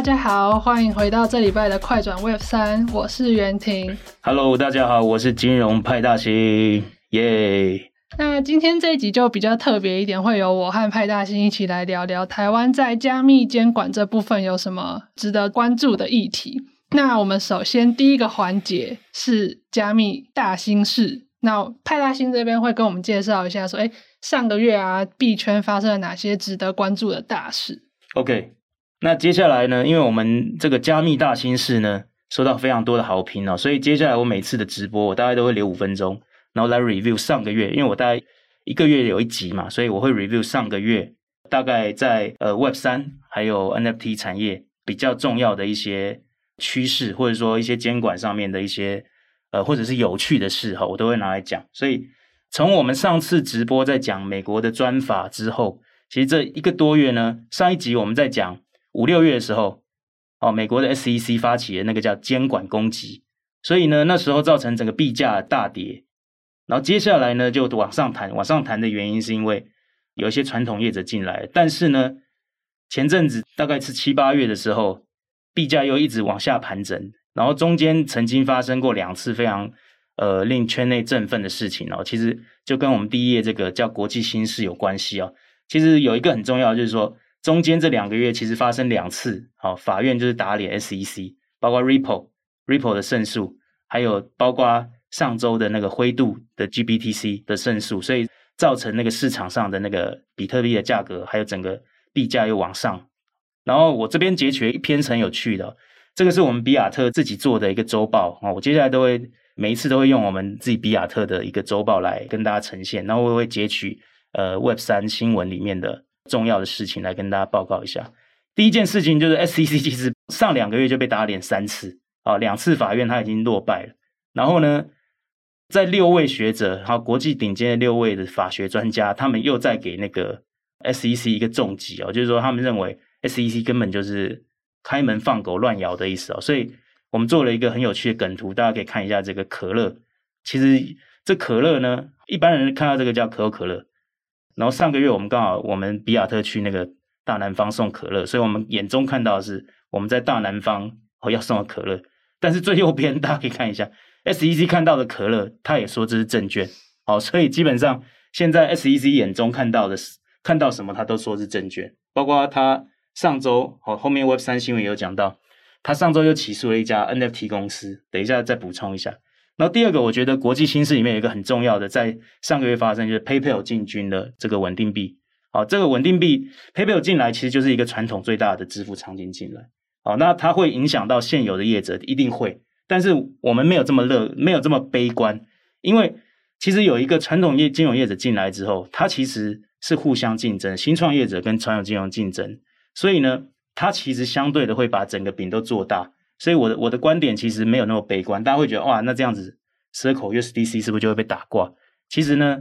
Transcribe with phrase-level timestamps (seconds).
[0.00, 3.98] 大家好，欢迎回到这礼拜的快转 Web 三，我是袁婷。
[4.22, 7.82] Hello，大家好，我是金融派大星，耶、yeah！
[8.16, 16.62] 那今天这一集就比较特别一点，会由我和派大星一起来聊聊台湾在加密监管这部分有什么值得关注的议题。
[16.92, 21.26] 那我们首先第一个环节是加密大新事。
[21.40, 23.90] 那派大星这边会跟我们介绍一下，说，哎，
[24.22, 27.82] 上个月啊，币圈发生了哪些值得关注的大事
[28.14, 28.54] ？OK，
[29.00, 36.20] 那接下来呢，因为我们这个加密大新事呢，收到非常多的好评哦，所以接下来我每次的直播，我大概都会留五分钟，
[36.52, 38.22] 然后来 review 上个月，因为我大概
[38.64, 41.12] 一个月有一集嘛，所以我会 review 上个月
[41.48, 46.22] 大概在呃 Web 三还有 NFT 产业比较重要的一些。
[46.62, 49.02] 趋势或者说一些监管上面的一些
[49.50, 51.64] 呃或者是有趣的事哈，我都会拿来讲。
[51.72, 52.04] 所以
[52.50, 58.60] 从我们上次直播在讲美国的专法之后，其实这一个多月呢，上一集我们在讲
[58.92, 59.82] 五六月的时候，
[60.40, 63.22] 哦，美国的 SEC 发起的那个叫监管攻击，
[63.62, 66.04] 所以呢那时候造成整个币价大跌，
[66.66, 69.66] 然后接下来呢就往上弹，往上弹的原因是因为
[70.14, 72.14] 有一些传统业者进来，但是呢
[72.88, 75.04] 前阵子大概是七八月的时候。
[75.52, 79.72] 币价又一直往下盘整，然后中间曾经发生过两次非常
[80.14, 82.04] 呃令圈内振奋的事情哦。
[82.04, 85.34] 其实就跟我们第一页这个叫国际新事有关系哦。
[85.66, 92.30] 其实有一个很重要，就是说中间这两个月其实发生两次，好，法院就是打脸 SEC，包括 Ripple
[92.66, 93.56] Ripple 的胜诉，
[93.88, 103.08] 还有包括上周的那个灰度的 GBTC 的胜诉，所以造成那个市场上的那个比特币的价格，还有整个币价又往上。
[103.64, 105.76] 然后我这边截取了一篇很有趣的，
[106.14, 113.98] 这个是我们比亚特自己做的一个周报啊，我接下来都会每一次都会用我们自己比亚特的一个周报来跟大家呈现，然后我会截取
[114.32, 118.12] 呃 Web 三新闻里面的重要的事情来跟大家报告一下。
[118.54, 123.94] 第一件事情就是 SEC 其实上两个月就被打脸三次啊，两次法院他已经落败了。
[124.32, 124.86] 然后呢，
[125.68, 130.44] 在六位学者还有国际顶尖的六位的法学专家，他们又在给那个
[130.84, 132.98] SEC 一个重击哦，就是说他们认为。
[133.22, 134.46] SEC 根本就是
[134.82, 136.72] 开门放狗乱咬的意思哦，所以
[137.10, 139.94] 我们做了一个很有趣的梗图，大家可以看一下这个可乐。
[140.42, 143.84] 其实这可乐呢，一般人看到这个叫可口可乐。
[144.60, 146.86] 然后上个月我们刚好我们比亚特去那个
[147.24, 152.02] 大南方送可乐，所以我们眼中看到的是我们在大南方哦要送的可乐。
[152.38, 153.90] 但是最右边大家可以看一下
[154.24, 156.68] ，SEC 看到的可乐，他也说这是证券。
[157.06, 162.84] 好，所以基本上现在 SEC 眼中看到的是看到什么，他都说是证券，包括他。
[163.12, 165.40] 上周哦，后面 Web 三新闻有讲到，
[165.82, 169.16] 他上周又起诉了一家 NFT 公司，等一下再补充一下。
[169.60, 175.18] 然后第二个，我觉得国际新事里面有一个很重要的，在上个月发生，就是 PayPal 进军的这个稳定币。
[175.52, 179.68] 好，这个稳定币 PayPal 进来，其实就是一个传统最大的支付场景进来。
[180.02, 182.62] 好，那它会影响到现有的业者，一定会。
[182.88, 183.10] 但是
[183.42, 185.42] 我们没有这么乐，没有这么悲观，
[185.82, 186.14] 因为
[186.58, 192.58] 其实有一个传统业金融业者进来之后，它其实是互相竞争，新创业者跟传统金融竞争。
[192.94, 193.42] 所以呢，
[193.74, 196.12] 它其实相对的会把整个饼都做大。
[196.40, 198.42] 所以我的我的观点其实没有那么悲观。
[198.42, 199.58] 大家会觉得哇，那这样子
[199.94, 201.72] ，Circle USDC 是不是就会被打挂？
[202.08, 202.58] 其实呢，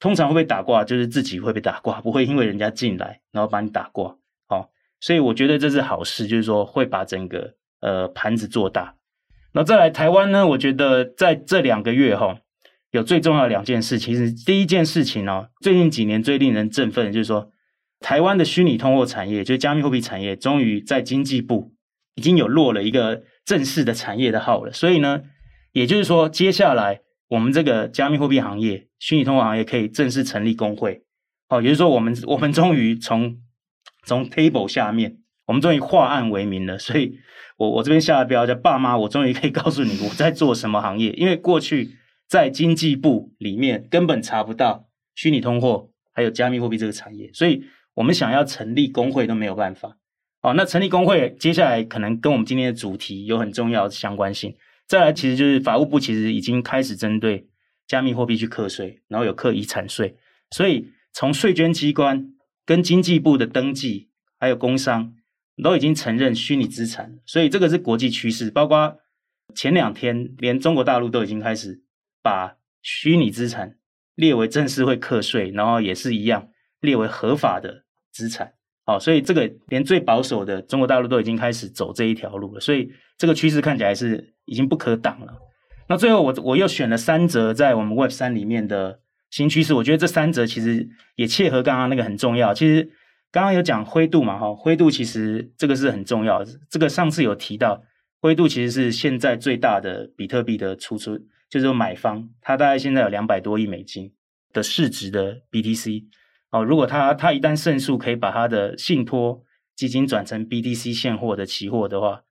[0.00, 4.16] 通常会被打挂就是自己会被打挂，不会因为人家进来然后把你打挂。
[4.48, 4.70] 好，
[5.00, 8.94] 所以我觉得这是好事，就是说会把整个呃盘子做大。
[9.52, 12.38] 那再来台湾呢，我觉得在这两个月哈，
[12.92, 13.98] 有最重要的两件事。
[13.98, 17.50] 其实第一件事情呢，最近几年最令人振奋的就是说。
[17.98, 21.72] 台湾的虚拟通货产业，就是加密货币产业，终于在经济部
[22.16, 24.72] 已经有落了一个正式的产业的号了。
[24.72, 25.22] 所以呢，
[25.72, 31.04] 也就是说，接下来我们这个加密货币行业、虚拟通货行业可以正式成立工会。
[31.48, 33.36] 哦，也就是说，我们 我们终于从
[34.04, 36.76] 从 table 下面，我们终于化案为民了。
[36.76, 37.18] 所以
[37.56, 41.12] 我我这边下的标叫爸妈，我终于可以告诉你我在做什么行业。
[41.16, 41.90] 因为过去
[42.28, 47.64] 在经济部里面根本查不到虚拟通货还有加密货币这个产业，所以。
[47.96, 49.96] 我们想要成立工会都没有办法，
[50.46, 54.54] 哦，那成立公会，接下来可能跟我们今天的主题有很重要的相关性。
[54.86, 57.48] 再来，其实就是法务部其实已经开始针对
[57.88, 60.16] 加密货币去课税，然后有课遗产税，
[60.52, 62.28] 所以从税捐机关
[62.64, 65.14] 跟经济部的登记，还有工商
[65.60, 68.48] 都已经承认虚拟资产，所以这个是国际趋势。
[68.48, 68.98] 包括
[69.52, 71.82] 前两天，连中国大陆都已经开始
[72.22, 73.78] 把虚拟资产
[74.14, 77.82] 列为正式会课税，然后也是一样列为合法的。
[78.12, 78.54] 资产，
[78.86, 82.88] 好，所以这个连最保守的中国大陆都已经开始走这一条路了，所以
[83.18, 85.34] 这个趋势看起来是已经不可挡了。
[85.88, 92.54] 那最后我我又选了三则在我们 Web 三里面的新趋势，我觉得这三则其实也切合刚刚那个很重要。
[92.54, 92.88] 其实
[93.32, 96.44] 刚刚有讲灰度嘛，哈，灰度其实这个是很重要。
[96.70, 97.82] 这个上次有提到，
[98.20, 101.18] 灰度其实是现在最大的比特币的出出，
[101.50, 104.12] 就是说买方，它大概现在有两百多亿美金
[104.52, 106.04] 的市值的 BTC。
[106.50, 109.42] 哦，如果他他一旦胜诉，可以把他的信托
[109.74, 112.22] 基金转成 BTC 现货的期货的话，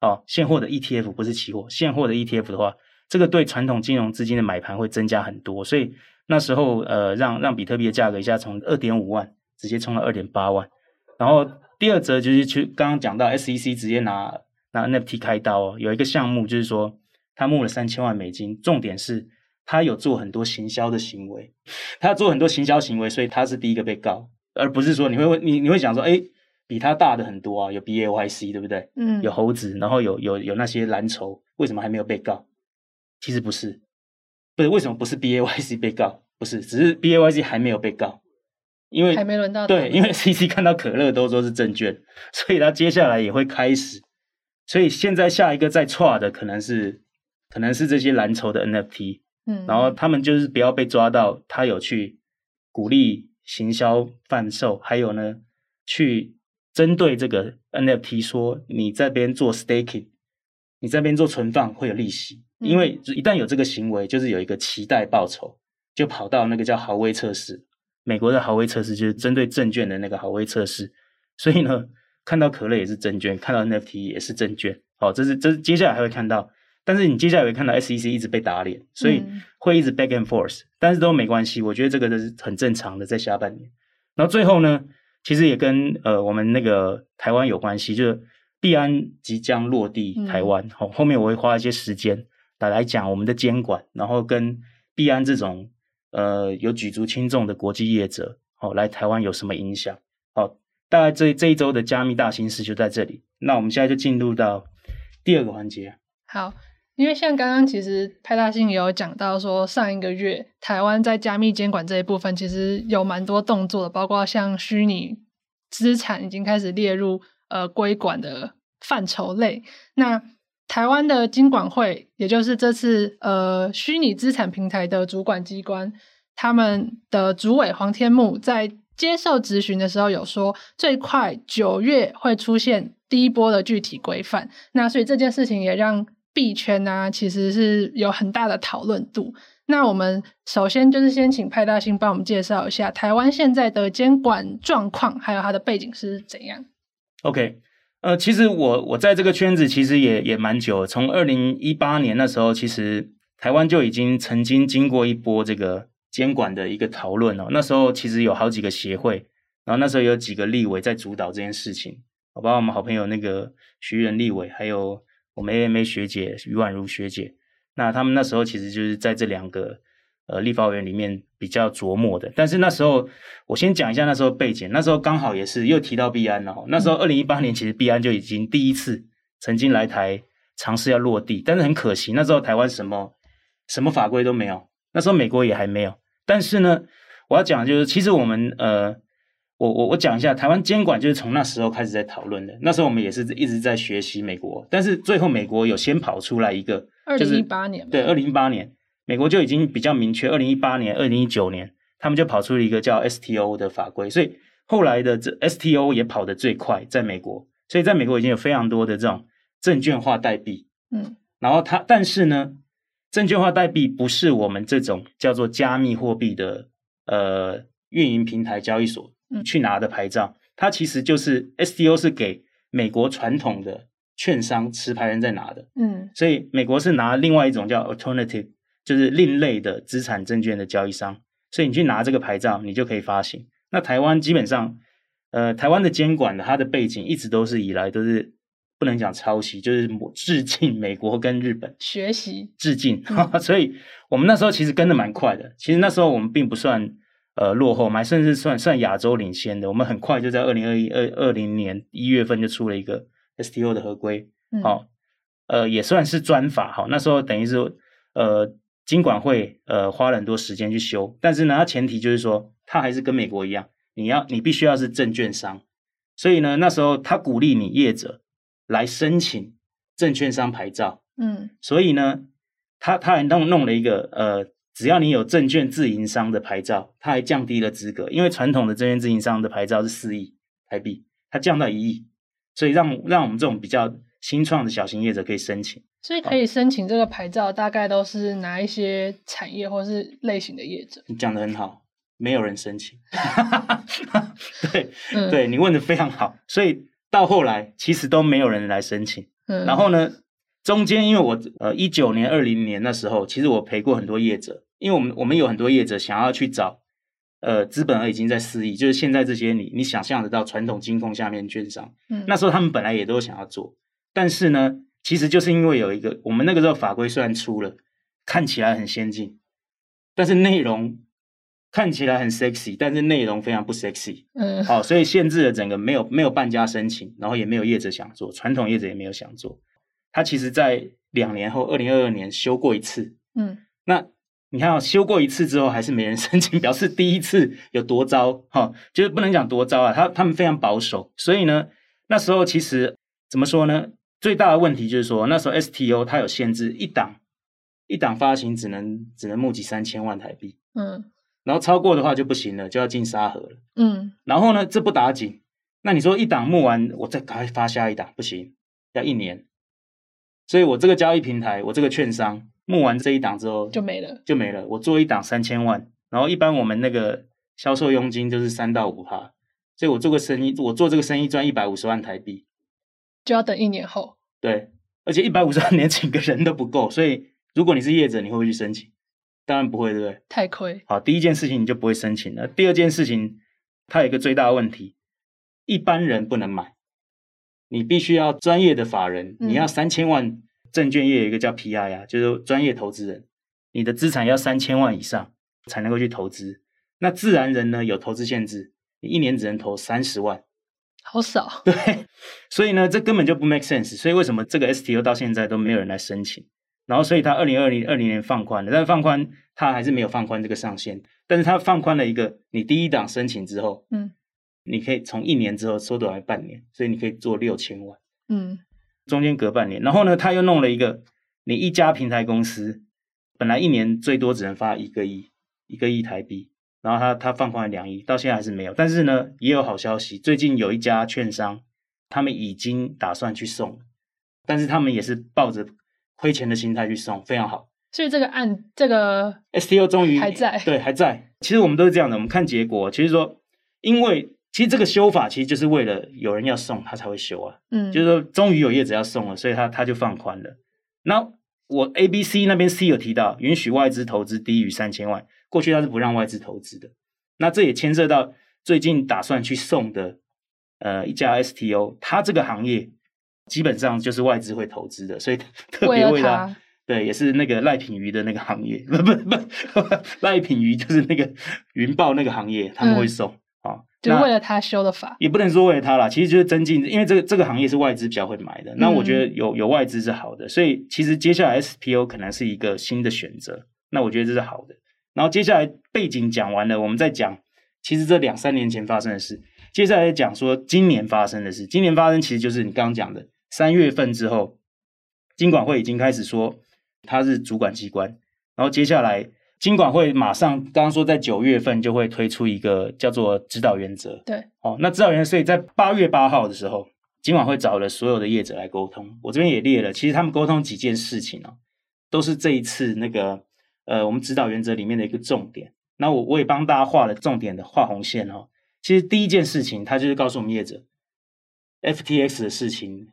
[0.00, 2.74] 哦，现货的 ETF 不是期货，现货的 ETF 的话，
[3.08, 5.64] 这个对传统金融资金的买盘会增加很多。
[5.64, 5.94] 所以
[6.26, 10.68] 那时候呃，让让比特币的价格一下从二点五万直接冲到二点八万。
[11.18, 14.38] 然后第二则就是去刚刚讲到 SEC 直接拿
[14.72, 16.98] 拿 NFT 开刀哦，有一个项目就是说
[17.34, 19.28] 他募了三千万美金，重点是。
[19.64, 21.52] 他有做很多行销的行为，
[22.00, 26.20] 他做很多行销行为，所以他是第一个被告，而不是说你会问你你会想说，哎，
[26.66, 28.90] 比他大的很多啊，有 BAYC 对不对？
[28.96, 32.46] 嗯，有猴子，然后有有有那些蓝筹，为什么还没有被告？
[33.20, 33.80] 其实不是，
[34.56, 36.22] 不是为什么不是 BAYC 被告？
[36.38, 38.20] 不是，只是 BAYC 还没有被告，
[38.88, 39.64] 因为还没轮到。
[39.66, 44.02] 对，因为 CC 看到可乐都说是证券，所以他接下来也会开始，
[44.66, 47.00] 所以现在下一个再 try 的可能是
[47.48, 49.20] 可能是这些蓝筹的 NFT。
[49.44, 52.20] 嗯，然后他们就是不要被抓到，他有去
[52.70, 55.34] 鼓励行销贩售，还有呢，
[55.84, 56.36] 去
[56.72, 60.10] 针对这个 NFT 说，你这边做 staking，
[60.78, 65.58] 你这边做存放会有利息，因为一旦有这个行为，就是有一个期待报酬，
[65.92, 67.64] 就跑到那个叫豪威测试，
[68.04, 70.92] 美国的豪威测试就是针对证券的那个豪威测试，
[71.36, 71.86] 所以呢，
[72.24, 76.48] 看到可乐也是证券，看到 NFT 也是证券，好，这是这是接下来还会看到。
[76.84, 79.22] 但是你接下来会看到 SEC 一直被打脸，所以
[79.58, 83.70] 会一直 back and forth，嗯，但是都没关系，我觉得这个都是很正常的，在下半年。
[84.16, 84.84] 然后最后呢，
[85.22, 88.22] 其实也跟呃我们那个台湾有关系，就是
[88.60, 92.26] 币安即将落地台湾，好、嗯、后面我会花一些时间
[92.58, 94.60] 来来讲我们的监管，然后跟
[94.94, 95.70] 币安这种
[96.10, 99.96] 呃有举足轻重的国际业者，哦来台湾有什么影响？
[100.34, 100.56] 好，
[100.88, 103.22] 大概这这一周的加密大形势就在这里。
[103.38, 104.64] 那我们现在就进入到
[105.22, 105.96] 第二个环节，
[106.26, 106.52] 好。
[106.96, 115.16] 因为像刚刚其实派大星也有讲到说，上一个月台湾在加密监管这一部分其实有蛮多动作的，包括像虚拟
[115.70, 119.62] 资产已经开始列入呃规管的范畴类。
[119.94, 120.22] 那
[120.68, 125.92] 台湾的金管会，也就是这次呃虚拟资产平台的主管机关，
[126.36, 134.48] 他们的主委黄天木在接受质询的时候有说，最快九月会出现第一波的具体规范。
[134.72, 139.34] 那所以这件事情也让币圈啊，其实是有很大的讨论度。
[139.66, 146.64] 那我们首先就是先请派大星帮我们介绍一下台湾现在的监管状况，还有它的背景是怎样。
[147.22, 147.60] OK，
[148.00, 157.46] 呃，其实我我在这个圈子其实也也蛮久，从二零一八年那时候，其实台湾就已经曾经经过一波这个监管的一个讨论哦。
[157.50, 159.26] 那时候其实有好几个协会，
[159.64, 162.00] 然后那时候有几个立委在主导这件事情，
[162.34, 165.02] 好吧我们好朋友那个徐仁立委，还有。
[165.34, 167.34] 我们 AMA 学姐于婉如学姐，
[167.74, 169.78] 那他们那时候其实就是在这两个
[170.26, 172.32] 呃立法委员里面比较琢磨的。
[172.36, 173.08] 但是那时候
[173.46, 176.54] 我先讲一下那时候背景，那时候刚好也是又提到币安了。
[176.68, 179.04] 那时候二零一八年其实币安就已经第一次
[179.40, 180.22] 曾经来台
[180.56, 183.14] 尝试要落地，但是很可惜那时候台湾什么
[183.68, 185.94] 什么法规都没有，那时候美国也还没有。
[186.26, 186.82] 但是呢，
[187.28, 188.96] 我要讲的就是其实我们呃。
[189.62, 192.58] 我我我讲一下，台湾监管就是从那时候开始在讨论的。
[192.62, 196.84] 那时候我们也是一直在学习美国，但是最后美国有先跑出来一个，
[197.16, 198.72] 就是二零一八年，对，二零一八年，
[199.04, 200.28] 美国就已经比较明确。
[200.28, 209.24] 二零一八年、二零一九年，他们就跑出了一个叫 STO 的法规，所以后来的这 STO 也跑得最快，在美国，所以在美国已经有非常多的这种
[209.60, 212.50] 证券化代币，嗯，然后它，但是呢，
[213.12, 216.66] 证券化代币不是我们这种叫做加密货币的
[217.06, 219.12] 呃运营平台交易所。
[219.44, 223.86] 去拿的牌照，它其实就是 STO 是给美国传统的
[224.16, 228.48] 券商持牌人在拿的，嗯，所以美国是拿另外一种叫 alternative，
[228.84, 231.18] 就是另类的资产证券的交易商，
[231.50, 233.46] 所以你去拿这个牌照，你就可以发行。
[233.70, 234.76] 那台湾基本上，
[235.30, 238.32] 呃，台湾的监管的它的背景一直都是以来都是
[238.78, 243.74] 不能讲抄袭，就是致敬美国跟日本学习致敬，嗯、 所以
[244.10, 245.54] 我们那时候其实跟的蛮快的。
[245.58, 246.94] 其实那时候我们并不算。
[247.34, 249.68] 呃，落后嘛，甚至算算亚洲领先的。
[249.68, 253.06] 我们很快就在二零二一二二零年一月份就出了一个
[253.38, 254.28] STO 的合规，
[254.62, 254.86] 好、
[255.46, 256.86] 嗯，呃，也算是专法哈。
[256.90, 257.74] 那时候等于是
[258.12, 265.62] 呃，金管会呃花了很多时间去修，但是呢，它前提就是说，它还是跟美国一样，你要你必须要是证券商，
[266.14, 268.20] 所以呢，那时候他鼓励你业者
[268.66, 269.54] 来申请
[269.96, 272.24] 证券商牌照，嗯，所以呢，
[272.78, 274.52] 他他还弄弄了一个呃。
[274.74, 280.34] 只要你有证券自营商的牌照，它还降低了资格，因为传统的证券自营商的牌照是四亿，
[280.66, 282.06] 台币，它降到一亿，
[282.54, 285.82] 所以让让我们这种比较新创的小型业者可以申请。
[286.00, 291.00] 所以可以申请这个牌照，大概都是哪一些产业或是类型的业者？
[291.06, 291.84] 你讲的很好，
[292.16, 292.98] 没有人申请。
[294.72, 296.36] 对，嗯、对你问的非常好。
[296.48, 299.28] 所以到后来其实都没有人来申请。
[299.46, 300.10] 嗯、然后呢，
[300.62, 306.80] 中间因为我呃一九年、二零年那时候，其实我陪过很多业者，因为我们我们有很多业者想要去找
[307.40, 313.74] 呃资本额已经在四亿，就是现在这些你你想象得到传统金控下面券商，嗯，那时候他们本来也都想要做，
[314.12, 314.76] 但是呢。
[315.04, 317.76] 其实就是因为有一个，我们那个时候法规虽然出了，
[318.24, 319.40] 看起来很先进，
[320.14, 320.96] 但是内容
[321.72, 324.26] 看起来很 sexy，但是内容非常不 sexy。
[324.34, 329.60] 嗯，好，所以限制了整个没有没有半家申请，然后也没有业者想做，传统业者也没有想做。
[330.12, 333.16] 他其实在两年后，二零二二年修过一次。
[333.34, 334.06] 嗯，那
[334.50, 341.68] 你看，修过一次之后还是没人 申请，表示第一次有多糟哈，就是不能讲多糟啊，他他们非常保守，所以呢，
[342.08, 342.96] 那时候其实
[343.30, 343.88] 怎么说呢？
[344.20, 347.16] 最大的问题就是说，那时候 STO 它有限制，一档
[347.88, 351.10] 一档发行只能只能募集三千万台币，嗯，
[351.42, 355.42] 然后超过的话就不行了，就要进沙盒了，嗯，然后呢，这不打紧，
[355.82, 358.54] 那你说一档募完，我再赶快发下一档，不行，
[358.92, 359.44] 要一年，
[360.52, 367.24] 所以我这个交易平台，我这个券商募完这一档之后就没了，就没了，我做一档三千万，然后一般我们那个
[367.56, 369.32] 销售佣金就是三到五趴，
[369.76, 372.44] 所以我做个生意，我做这个生意赚一百五十万台币。
[373.24, 374.68] 就要等一年后，对，
[375.06, 378.92] 而且一百五十万连请个人都不够，所以如果你是业者，你会不会去申请？
[379.46, 380.20] 当然不会，对不对？
[380.28, 380.82] 太亏。
[380.84, 382.46] 好，第一件事情你就不会申请了。
[382.46, 383.38] 第二件事情，
[383.86, 384.96] 它有一个最大的问题，
[385.64, 386.74] 一般人不能买，
[387.72, 390.38] 你必须要专业的法人，你要三千万。
[390.70, 393.26] 证券业有一个叫 PI 啊，就是专业投资人，
[393.72, 395.34] 你的资产要三千万以上
[395.66, 396.62] 才能够去投资。
[397.00, 400.42] 那自然人呢，有投资限制，你一年只能投三十万。
[401.02, 402.06] 好少，对，
[402.48, 403.96] 所以呢，这根本就不 make sense。
[403.98, 406.46] 所以为什么这个 STO 到现在都没有人来申请？
[406.86, 411.02] 然后，所以他二零二零二零年放宽了，但是放宽他还是没有放宽这个上限。
[411.26, 414.12] 但是他放宽了一个，你第一档申请之后，嗯，
[414.64, 418.58] 你可以从一年之后缩短为半年，所以你可以做六千万，嗯，
[419.06, 419.82] 中间隔半年。
[419.82, 421.02] 然后呢，他又弄了一个，
[421.44, 422.82] 你一家平台公司
[423.38, 425.30] 本来一年最多只能发一个亿，
[425.66, 426.50] 一个亿台币。
[426.80, 428.74] 然后他他放宽了两亿，到现在还是没有。
[428.74, 431.60] 但是呢，也有好消息，最近有一家券商，
[432.08, 433.78] 他们已经打算去送，
[434.46, 435.64] 但是他们也是抱着
[436.16, 437.68] 亏钱的心态去送，非常好。
[437.92, 441.30] 所以这个案，这个 STO 终于还在，对，还在。
[441.40, 442.90] 其实我们都是这样的，我们看结果。
[442.90, 443.40] 其实说，
[443.80, 447.56] 因为其实这个修法其实就是为了有人要送，他才会修啊。
[447.70, 450.58] 嗯，就是说，终于有业者要送了，所以他他就放宽了。
[451.04, 451.32] 那
[451.68, 455.26] 我 A、B、C 那边 C 有提到，允许外资投资低于三千万。
[455.48, 456.90] 过去他是不让外资投资的，
[457.38, 460.18] 那这也牵涉到最近打算去送的，
[460.78, 462.90] 呃，一家 STO，它这个行业
[463.46, 465.38] 基本上就是外资会投资的，所以
[465.70, 466.56] 特别为了
[466.86, 469.36] 对，也是那个赖品鱼的那个行业，不不不，
[470.20, 471.30] 赖品鱼就是那个
[471.74, 473.34] 云豹那个行业，他们会送
[474.02, 484.74] 就为了他修的法，也不能说为了他啦，其实就是增进，因为这个这个行业是外资比较会买的，那我觉得有有外资是好的，所以其实接下来 SPO 可能是一个新的选择，那我觉得这是好的。
[485.14, 487.38] 然后接下来背景讲完了，我们再讲，
[487.80, 489.40] 其实这两三年前发生的事。
[489.72, 491.66] 接下来讲说今年发生的事。
[491.66, 494.58] 今年发生其实就是你刚刚讲的三月份之后，
[495.36, 496.56] 金管会已经开始说
[497.02, 498.16] 它是主管机关。
[498.56, 499.26] 然后接下来
[499.62, 504.20] 金管会马上刚刚说在九月份就会推出一个叫做指导原则。
[504.26, 506.88] 对，哦，那指导原则，所以在八月八号的时候，
[507.20, 509.16] 金管会找了所有的业者来沟通。
[509.22, 511.58] 我这边也列了，其实他们沟通几件事情哦，
[512.10, 513.44] 都是这一次那个。
[513.84, 518.48] 呃，我们指导原则里面的一个重点，那我我也帮大家画了重点的画红线哦。
[518.80, 520.84] 其实第一件事情，他就是告诉我们业者
[521.82, 523.08] ，FTX 的事情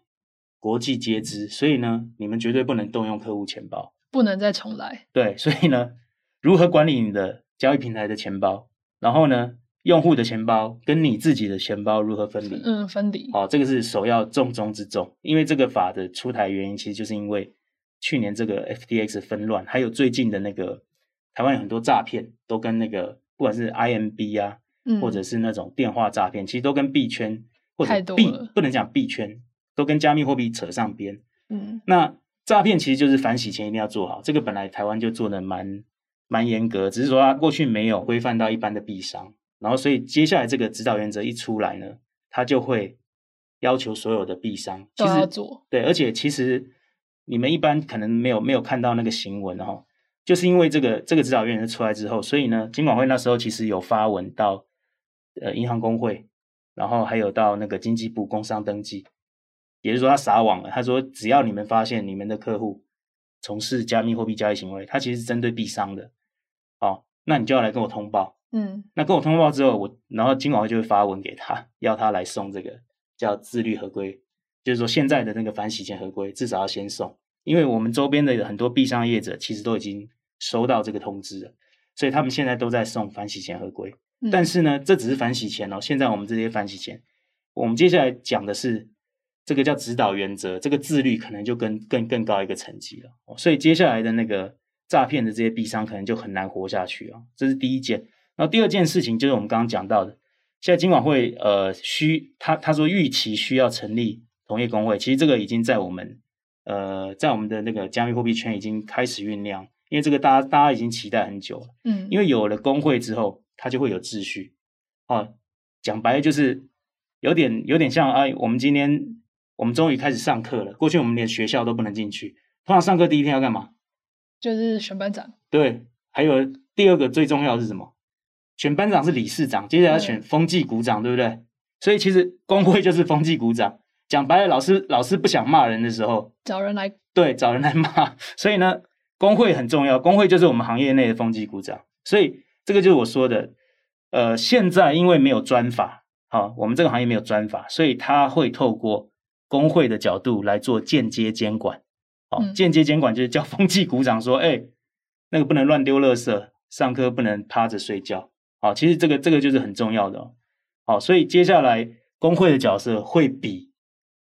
[0.60, 5.08] 国际皆知，所以呢，你们绝对不能动用客户钱包，不能再重来。
[5.12, 5.94] 对，所以呢，
[6.42, 8.70] 如何管理你的交易平台的钱包，
[9.00, 9.54] 然后呢，
[9.84, 12.62] 用户的钱包跟你自己的钱包如何分离？
[12.64, 13.30] 嗯，分离。
[13.34, 17.54] 哦，这个是首要重中之重，因为这个法的出台原因，其实就是因为。
[18.02, 20.84] 去年这个 FTX 纷乱，还有最近的那个
[21.34, 27.44] 台湾有很多诈骗，都跟那个不管是 IMB 啊，嗯、或者是那种电话诈骗，其实都跟币圈
[27.76, 29.42] 或者币不能讲币圈，
[29.76, 31.20] 都跟加密货币扯上边。
[31.50, 32.16] 嗯，那
[32.46, 35.84] 诈骗其实就是反洗钱一定要做好，这个本来台湾就做的蛮
[36.30, 41.98] 蛮严格，只是说他过去没有规范到一般的币商，然后所以接下来这个指导原则一出来呢，
[42.30, 42.98] 他就会
[43.60, 46.72] 要求所有的币商其实做对，而且其实。
[47.32, 49.86] 你们一般可能没有没有看到那个行文哦，
[50.26, 54.66] 就是因为这个这个指导原则出来之后，所以呢，金管会那时候其实有发文到
[55.40, 56.26] 呃银行工会，
[56.74, 59.06] 然后还有到那个经济部工商登记，
[59.82, 60.72] 也就是说他撒网了。
[60.72, 62.84] 他说只要你们发现你们的客户
[63.42, 66.10] 从事加密货币交易行为，他其实是针对币商的，
[66.80, 68.38] 哦，那你就要来跟我通报。
[68.52, 72.80] 嗯，那跟我通报之后，我然后金管会就会发文给他，要他来送这个
[73.16, 74.20] 叫自律合规，
[74.64, 80.10] 就是说现在的那个反洗钱合规至少要先送，因为我们周边的很多币商业者其实都已经
[80.40, 81.54] 收到这个通知了，
[81.96, 83.94] 所以他们现在都在送反洗钱合规。
[84.22, 85.80] 嗯、但是呢，这只是反洗钱哦。
[85.80, 87.04] 现在我们这些反洗钱，
[87.54, 88.90] 我们接下来讲的是
[89.46, 93.12] 这个叫指导原则，这个自律可能就更更更高一个层级了。
[93.38, 94.56] 所以接下来的那个
[94.90, 97.22] 诈骗的这些币商可能就很难活下去啊。
[97.38, 98.06] 这是第一件。
[98.36, 100.18] 然后第二件事情就是我们刚刚讲到的，
[100.60, 106.20] 现在金管会呃需他他说预期需要成立同业公会，其实这个已经在我们
[106.64, 114.54] 呃在我们的那个加密货币圈已经开始酝酿，因为这个大家大家已经期待很久了，嗯，因为有了公会之后，它就会有秩序，
[115.08, 115.34] 哦，
[115.82, 116.64] 讲白了就是
[117.20, 119.18] 有点有点像哎，我们今天
[119.58, 123.72] 我们终于开始上课了，过去我们连学校都不能进去，通常上课第一天要干嘛？
[124.40, 127.96] 就是选班长，对，还有第二个最重要的是什么？
[128.58, 131.40] 选班长是理事长，接下来要选风纪股长，对不对？
[131.80, 133.80] 所以其实工会就是风纪股长。
[134.10, 138.16] 讲白了，老师老师不想骂人的时候，找人来，对，找人来骂。
[138.36, 138.82] 所以呢，
[139.18, 141.80] 工会很重要，工会就是我们行业内的风纪股长。
[142.04, 143.52] 所以这个就是我说的，
[144.10, 149.12] 呃，现在因为没有专法，好，我们这个行业没有专法，所以他会透过
[149.48, 151.82] 工会的角度来做间接监管。
[152.30, 154.64] 好，间接监管就是叫风气股长说，哎，
[155.32, 158.32] 那个不能乱丢垃圾，上课不能趴着睡觉。
[158.62, 160.36] 好，其实这个这个就是很重要的哦。
[160.86, 163.72] 好，所以接下来工会的角色会比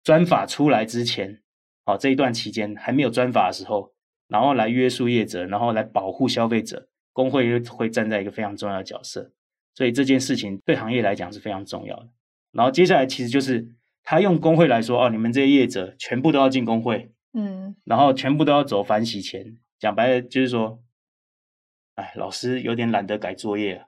[0.02, 1.40] 专法出来之前，
[1.84, 3.92] 好，这一段期间还没有专法的时候，
[4.28, 9.30] 然后来约束业者，然后来保护消费者，工会会站在一个非常重要的角色。
[9.74, 12.09] 所以这件事情对行业来讲是非常重要的。
[12.52, 13.68] 然后接下来其实就是
[14.02, 19.57] 他用工会来说，哦，你们这些业者全部都要进工会，嗯，然后全部都要走反洗钱。
[19.79, 20.79] 讲白了就是说，
[21.97, 23.87] 哎，老师有点懒得改作业啊。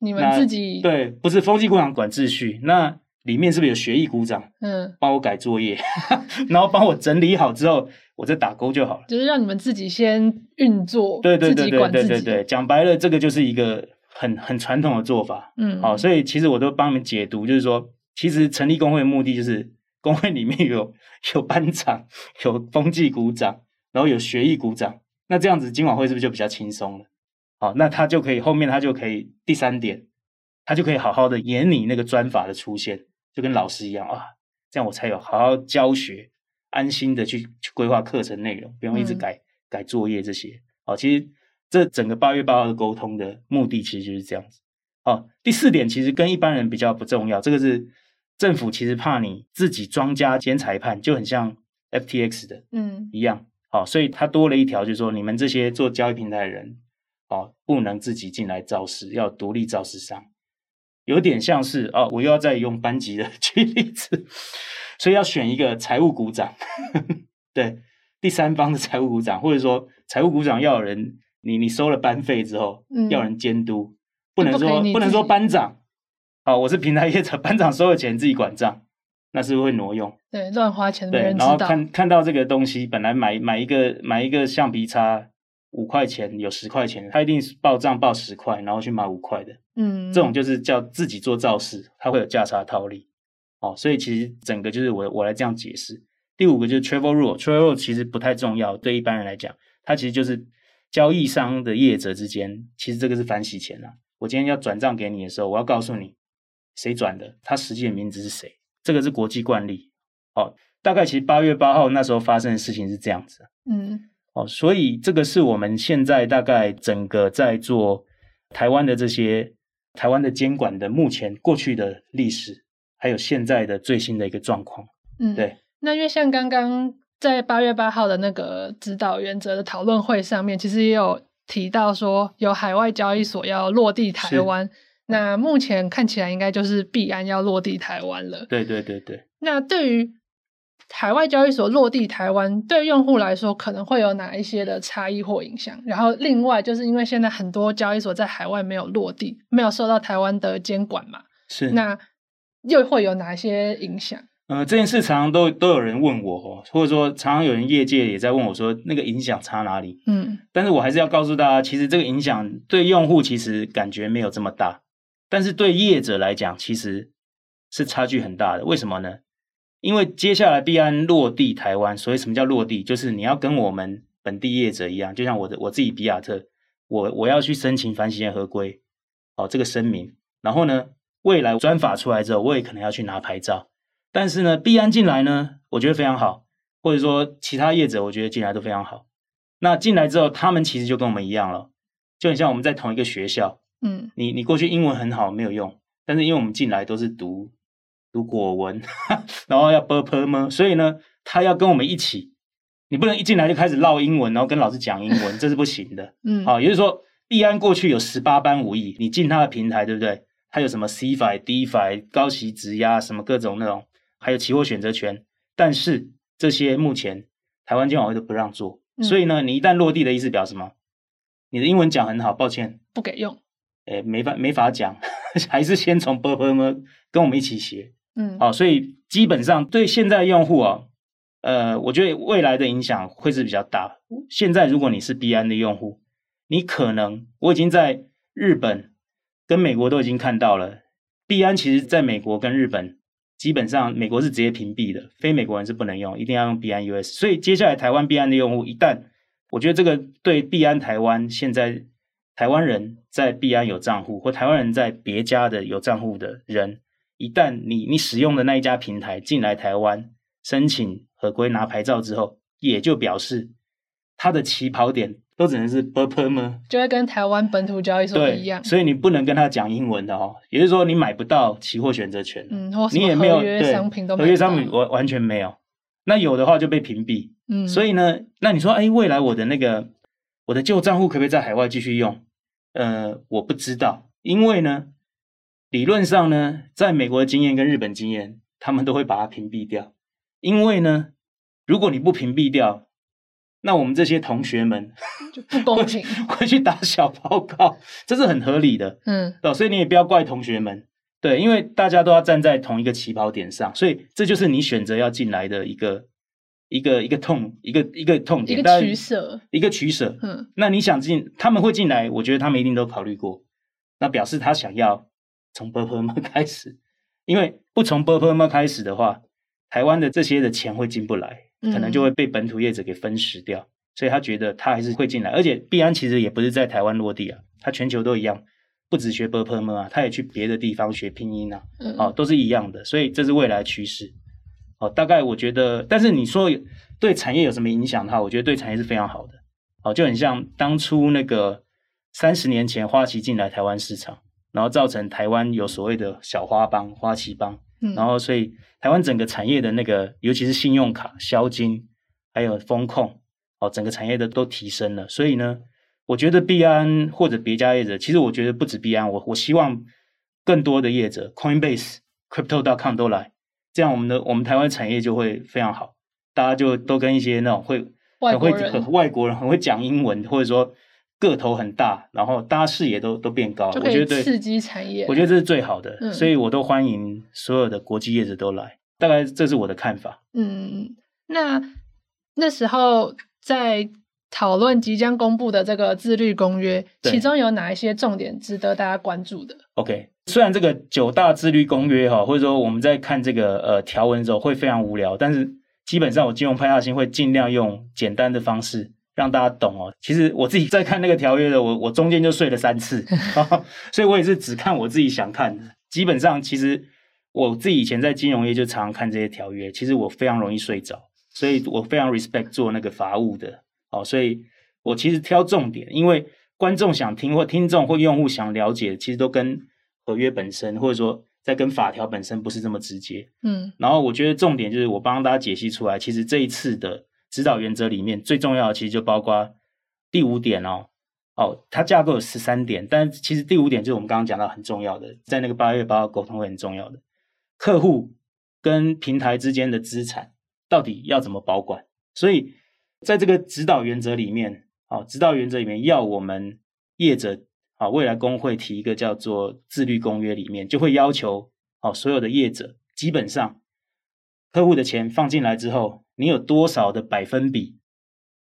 [0.00, 4.52] 你们自己对，不是风纪股长管秩序，那里面是不是有学艺股长？
[4.60, 5.76] 嗯，帮我改作业，
[6.48, 9.04] 然后帮我整理好之后，我再打勾就好了。
[9.08, 12.44] 就是让你们自己先运作，对对对对对对对。
[12.44, 15.52] 讲白了，这个就是一个很很传统的做法。
[15.56, 19.68] 嗯，好，所以其实我都帮你们解读，就是说，其实成立工会的目的就是，
[20.08, 20.94] 公会里面有
[21.34, 22.06] 有班长，
[22.42, 23.60] 有风纪股长，
[23.92, 27.04] 然后有学艺股长，那这样子今晚会是不是就比较轻松了？
[27.58, 30.06] 好，那他就可以后面他就可以第三点，
[30.64, 34.22] 他就可以好好的演你那个专法的出现，就跟老师一样啊，
[34.70, 36.30] 这样我才有好好教学，
[36.70, 40.62] 安心的去去规划课程内容，不用一直改、嗯、改作业这些。
[40.86, 41.28] 好，其实
[41.68, 44.62] 这整个八月八号的沟通的目的其实就是这样子。
[45.04, 47.86] 好，第四点其实跟一般人比较不重要，这个是
[48.38, 51.56] 政府其实怕你自己庄家兼裁判，就很像
[51.90, 53.44] FTX 的嗯一样。
[53.68, 56.78] 好，所以他多了一条，就是说你们这些做交易平台的人。
[57.30, 60.24] 哦，不能自己进来造势，要独立造势商，
[61.04, 64.24] 有点像是哦，我又要再用班级的 举例子，
[64.98, 66.54] 所以要选一个财务股长，
[67.52, 67.82] 对，
[68.18, 73.94] 第三方的财务股长，或者说财务股长要有人，你你收了班费之后，嗯、要有人监督，
[74.34, 75.82] 不能说不，不能说班长，
[76.48, 78.80] 哦，我是平台业者，班长收了钱自己管账，
[79.32, 80.10] 那是不是会挪用？
[80.30, 85.28] 对，乱花钱的人对，然后看看到这个东西，本来买买一个买一个橡皮擦。
[85.72, 89.54] 五块钱有十块钱，他一定是报账报十块，然后去买五块的。
[89.76, 93.06] 嗯，这种就是叫自己做造势，他会有价差套利。
[93.60, 96.02] 哦，所以其实整个就是我我来这样解释。
[96.38, 100.42] 第五个就是 travel rule，travel rule 其实不太重要，对一般人来讲，它其实就是
[100.90, 103.92] 交易商的业者之间，其实这个是反洗钱啊。
[104.20, 106.14] 我今天要转账给你的时候，我要告诉你
[106.78, 108.48] 谁转的，他实际的名字是谁，
[108.84, 109.90] 这个是国际惯例。
[110.36, 113.42] 哦，大概其实八月八号那时候发生的事情是这样子。
[113.68, 113.98] 嗯。
[114.34, 118.04] 哦，所以这个是我们现在大概整个在做
[118.50, 119.52] 台湾的这些
[119.94, 122.64] 台湾的监管的目前过去的历史，
[122.96, 124.86] 还有现在的最新的一个状况。
[125.18, 125.56] 嗯，对。
[125.80, 134.70] 那因为像刚刚在八月八号的那个指导原则的讨论会上面，其实也有提到说有海外交易所要落地台湾。
[135.08, 138.46] 那目前看起来应该就是币安要落地台湾了。
[138.46, 139.24] 对对对对。
[139.40, 140.10] 那对于
[140.90, 145.78] 海外交易所落地台湾，对用户来说可能会有哪一些的差异或影响？
[145.86, 151.98] 然后另外就是因为现在很多交易所在海外没有落地，没有受到台湾的监管嘛，是那
[152.62, 154.18] 又会有哪些影响？
[154.48, 159.98] 呃，这件事常常都都有人问我哦，或者说常常有人业界也在问我说那个影响差哪里？
[160.06, 164.80] 嗯，但是我还是要告诉大家，其实这个影响对用户其实感觉没有这么大，
[165.28, 167.12] 但是对业者来讲，其实
[167.70, 168.64] 是差距很大的。
[168.64, 169.18] 为什么呢？
[169.80, 172.82] 因为接下来必安落地台湾，所以什么叫落地？
[172.82, 176.46] 就是你要跟我们本地业者一样，就像我的我自己比亚特，
[176.88, 178.80] 我我要去申请反洗钱合规，
[179.36, 180.16] 哦，这个声明。
[180.42, 180.86] 然后呢，
[181.22, 183.70] 未来专法出来之后，我也可能要去拿牌照。
[184.10, 186.46] 但是呢，必安进来呢，我觉得非常好，
[186.82, 189.06] 或者说其他业者，我觉得进来都非常好。
[189.60, 191.70] 那进来之后，他们其实就跟我们一样了，
[192.18, 193.60] 就很像我们在同一个学校。
[193.80, 197.50] 嗯，你你过去英文很好没有用，但是因为我们进来都是读
[198.12, 198.82] 读果文，
[199.46, 202.32] 然后要波泼嘛，所以呢，他要跟我们一起，
[202.88, 206.14] 你不能一进来就开始唠英文，然后跟老师讲英文，这是不行的。
[206.24, 210.24] 嗯，好，也就是说，利安过去有十八般武艺，你进他的平台对不对？
[210.50, 213.84] 他有什么 CFI、DFI、高级质押什么各种那种，
[214.18, 217.26] 还有期货选择权，但是这些目前
[217.66, 220.72] 台湾金管会都不让做，所以呢，你一旦落地的意思表示什么？
[221.50, 223.38] 你的英文讲很好，抱歉，不给用。
[223.88, 224.96] 哎，没法没法讲，
[225.48, 230.82] 还是先从波波们跟我们一起学，嗯，好，所以基本上对现在用户啊，
[231.40, 233.96] 呃，我觉得未来的影响会是比较大。
[234.28, 236.00] 现在如果你是币安的用户，
[236.48, 238.92] 你可能我已经在日本
[239.46, 240.82] 跟美国都已经看到了，
[241.26, 242.98] 币安其实在美国跟日本
[243.38, 247.04] 基本上美国是直接屏蔽的，非美国人是不能用，一定要用币安 US。
[247.18, 248.98] 所以接下来台湾币安的用户一旦，
[249.52, 251.84] 我觉得这个对币安台湾现在。
[252.38, 256.78] 台湾人在碧安有账户，或台湾人在别家的有账户的人，
[257.16, 260.08] 一旦你你使用的那一家平台进来台湾
[260.44, 263.50] 申请合规拿牌照之后，也就表示
[264.16, 266.60] 他的起跑点都只能是 purple 吗？
[266.68, 270.36] 就会跟台湾本土交易所一样，所以你不能跟他讲英文的哦。
[270.50, 275.56] 也就是说，你买不到期货选择权，嗯，你也没有合约商品，合约商品完完全没有。
[276.04, 277.66] 那有的话就被屏蔽，嗯。
[277.66, 279.88] 所以呢，那你说，哎，未来我的那个
[280.46, 282.20] 我的旧账户可不可以在海外继续用？
[282.72, 284.88] 呃，我不知道，因为呢，
[285.70, 289.94] 理论上呢，在美国的经验跟日本经验，他们都会把它屏蔽掉，
[290.40, 291.08] 因为呢，
[291.66, 292.84] 如果你不屏蔽掉。
[293.60, 294.92] 那我们这些同学们
[295.34, 297.76] 就不公平，会去打小报告，
[298.06, 300.86] 这是很合理的，嗯，对，所以你也不要怪同学们，
[301.20, 306.06] 对，因为大家都要站在同一个起跑点上，所以这就是你选择要进来的一个
[306.68, 310.16] 一个一个痛，一个一个痛点，一个取舍，一个取舍。
[310.22, 313.42] 嗯，那你想进，他们会进来，我觉得他们一定都考虑过。
[314.00, 315.08] 那表示他想要
[315.52, 316.78] 从 BPM 开始，
[317.24, 319.22] 因为不从 BPM 开始的话，
[319.70, 323.68] 台湾的这些的钱会进不来，可能就会被本土业者给分食掉。
[323.94, 328.44] 所以他觉得他还是会进来，而且必安其实也不是在台湾落地啊，他全球都一样，
[328.88, 331.62] 不止学 BPM 啊，他也去别的地方学拼音啊，
[331.96, 332.84] 啊，都是一样的。
[332.84, 334.12] 所以这是未来趋势。
[334.78, 336.48] 哦，大概我觉得，但是你说
[336.98, 339.32] 对产业有什么影响的话，我觉得对产业是非常好的，
[339.82, 341.64] 哦，就很像当初那个
[342.12, 344.18] 三十年前花旗进来台湾市场，
[344.52, 347.58] 然后造成台湾有所谓的小花帮、花旗帮。
[347.80, 351.86] 嗯、然后，所以台湾整个产业的那个，尤其是信用卡、销金，
[352.34, 353.20] 还有风控，
[353.60, 355.08] 哦，整个产业的都提升了。
[355.08, 355.60] 所以呢，
[356.06, 359.80] 我觉得币安或者别家业者，其实我觉得不止币安，我我希望
[360.44, 363.30] 更多的业者，Coinbase、Crypto.com 都来，
[363.78, 365.94] 这样我们的我们台湾产业就会非常好，
[366.34, 367.78] 大家就都跟一些那种会
[368.18, 370.74] 很会很外国人很会讲英文，或者说。
[371.20, 380.22] 个头很大，然后大家视野都都变高，我觉得刺激产业，我觉得这是最好的，嗯，所以我都欢迎所有的国际业者都来，大概这是我的看法。
[380.32, 380.94] 嗯，
[381.26, 381.60] 那
[382.36, 383.90] 那时候在
[384.30, 395.50] 讨论即将公布的这个自律公约，其中有哪一些重点值得大家关注的？OK，虽然这个九大自律公约哈，或者说我们在看这个呃条文的时候会非常无聊，但是
[395.86, 398.92] 基本上我金融派大星会尽量用简单的方式。
[399.14, 403.04] 让大家懂哦，其实我自己在看那个条约的，我我中间就睡了三次，
[403.90, 405.64] 所以我也是只看我自己想看的。
[405.90, 406.84] 基本上，其实
[407.32, 411.02] 我自己以前在金融业就常常看这些条约，其实我非常容易睡着，
[411.34, 413.58] 所以我非常 respect 做那个法务的
[413.90, 414.44] 哦，所以
[414.82, 419.60] 我其实挑重点，因为观众想听或听众或用户想了解，其实都跟
[420.04, 427.06] 合约本身或者说在跟法条本身不是这么直接，嗯，然后我觉得重点就是我帮大家解析出来，其实这一次的。
[427.30, 429.54] 指导原则里面最重要的，其实就包括
[430.10, 430.86] 第五点哦，
[431.36, 436.98] 哦，它架构有十三点，但其实第五点就是我们刚刚讲到很重要的，在那个八月八号沟通会很重要的，
[437.58, 438.14] 客户
[438.62, 440.32] 跟平台之间的资产
[440.70, 441.84] 到底要怎么保管？
[442.14, 442.54] 所以
[443.00, 446.58] 在这个指导原则里面，哦，指导原则里面要我们
[446.96, 447.44] 业者
[447.76, 453.60] 啊，未来工会提一个叫做自律公约里面，就会要求哦，所有的业者基本上
[454.52, 456.04] 客户的钱放进来之后。
[456.20, 457.78] 你有多少的百分比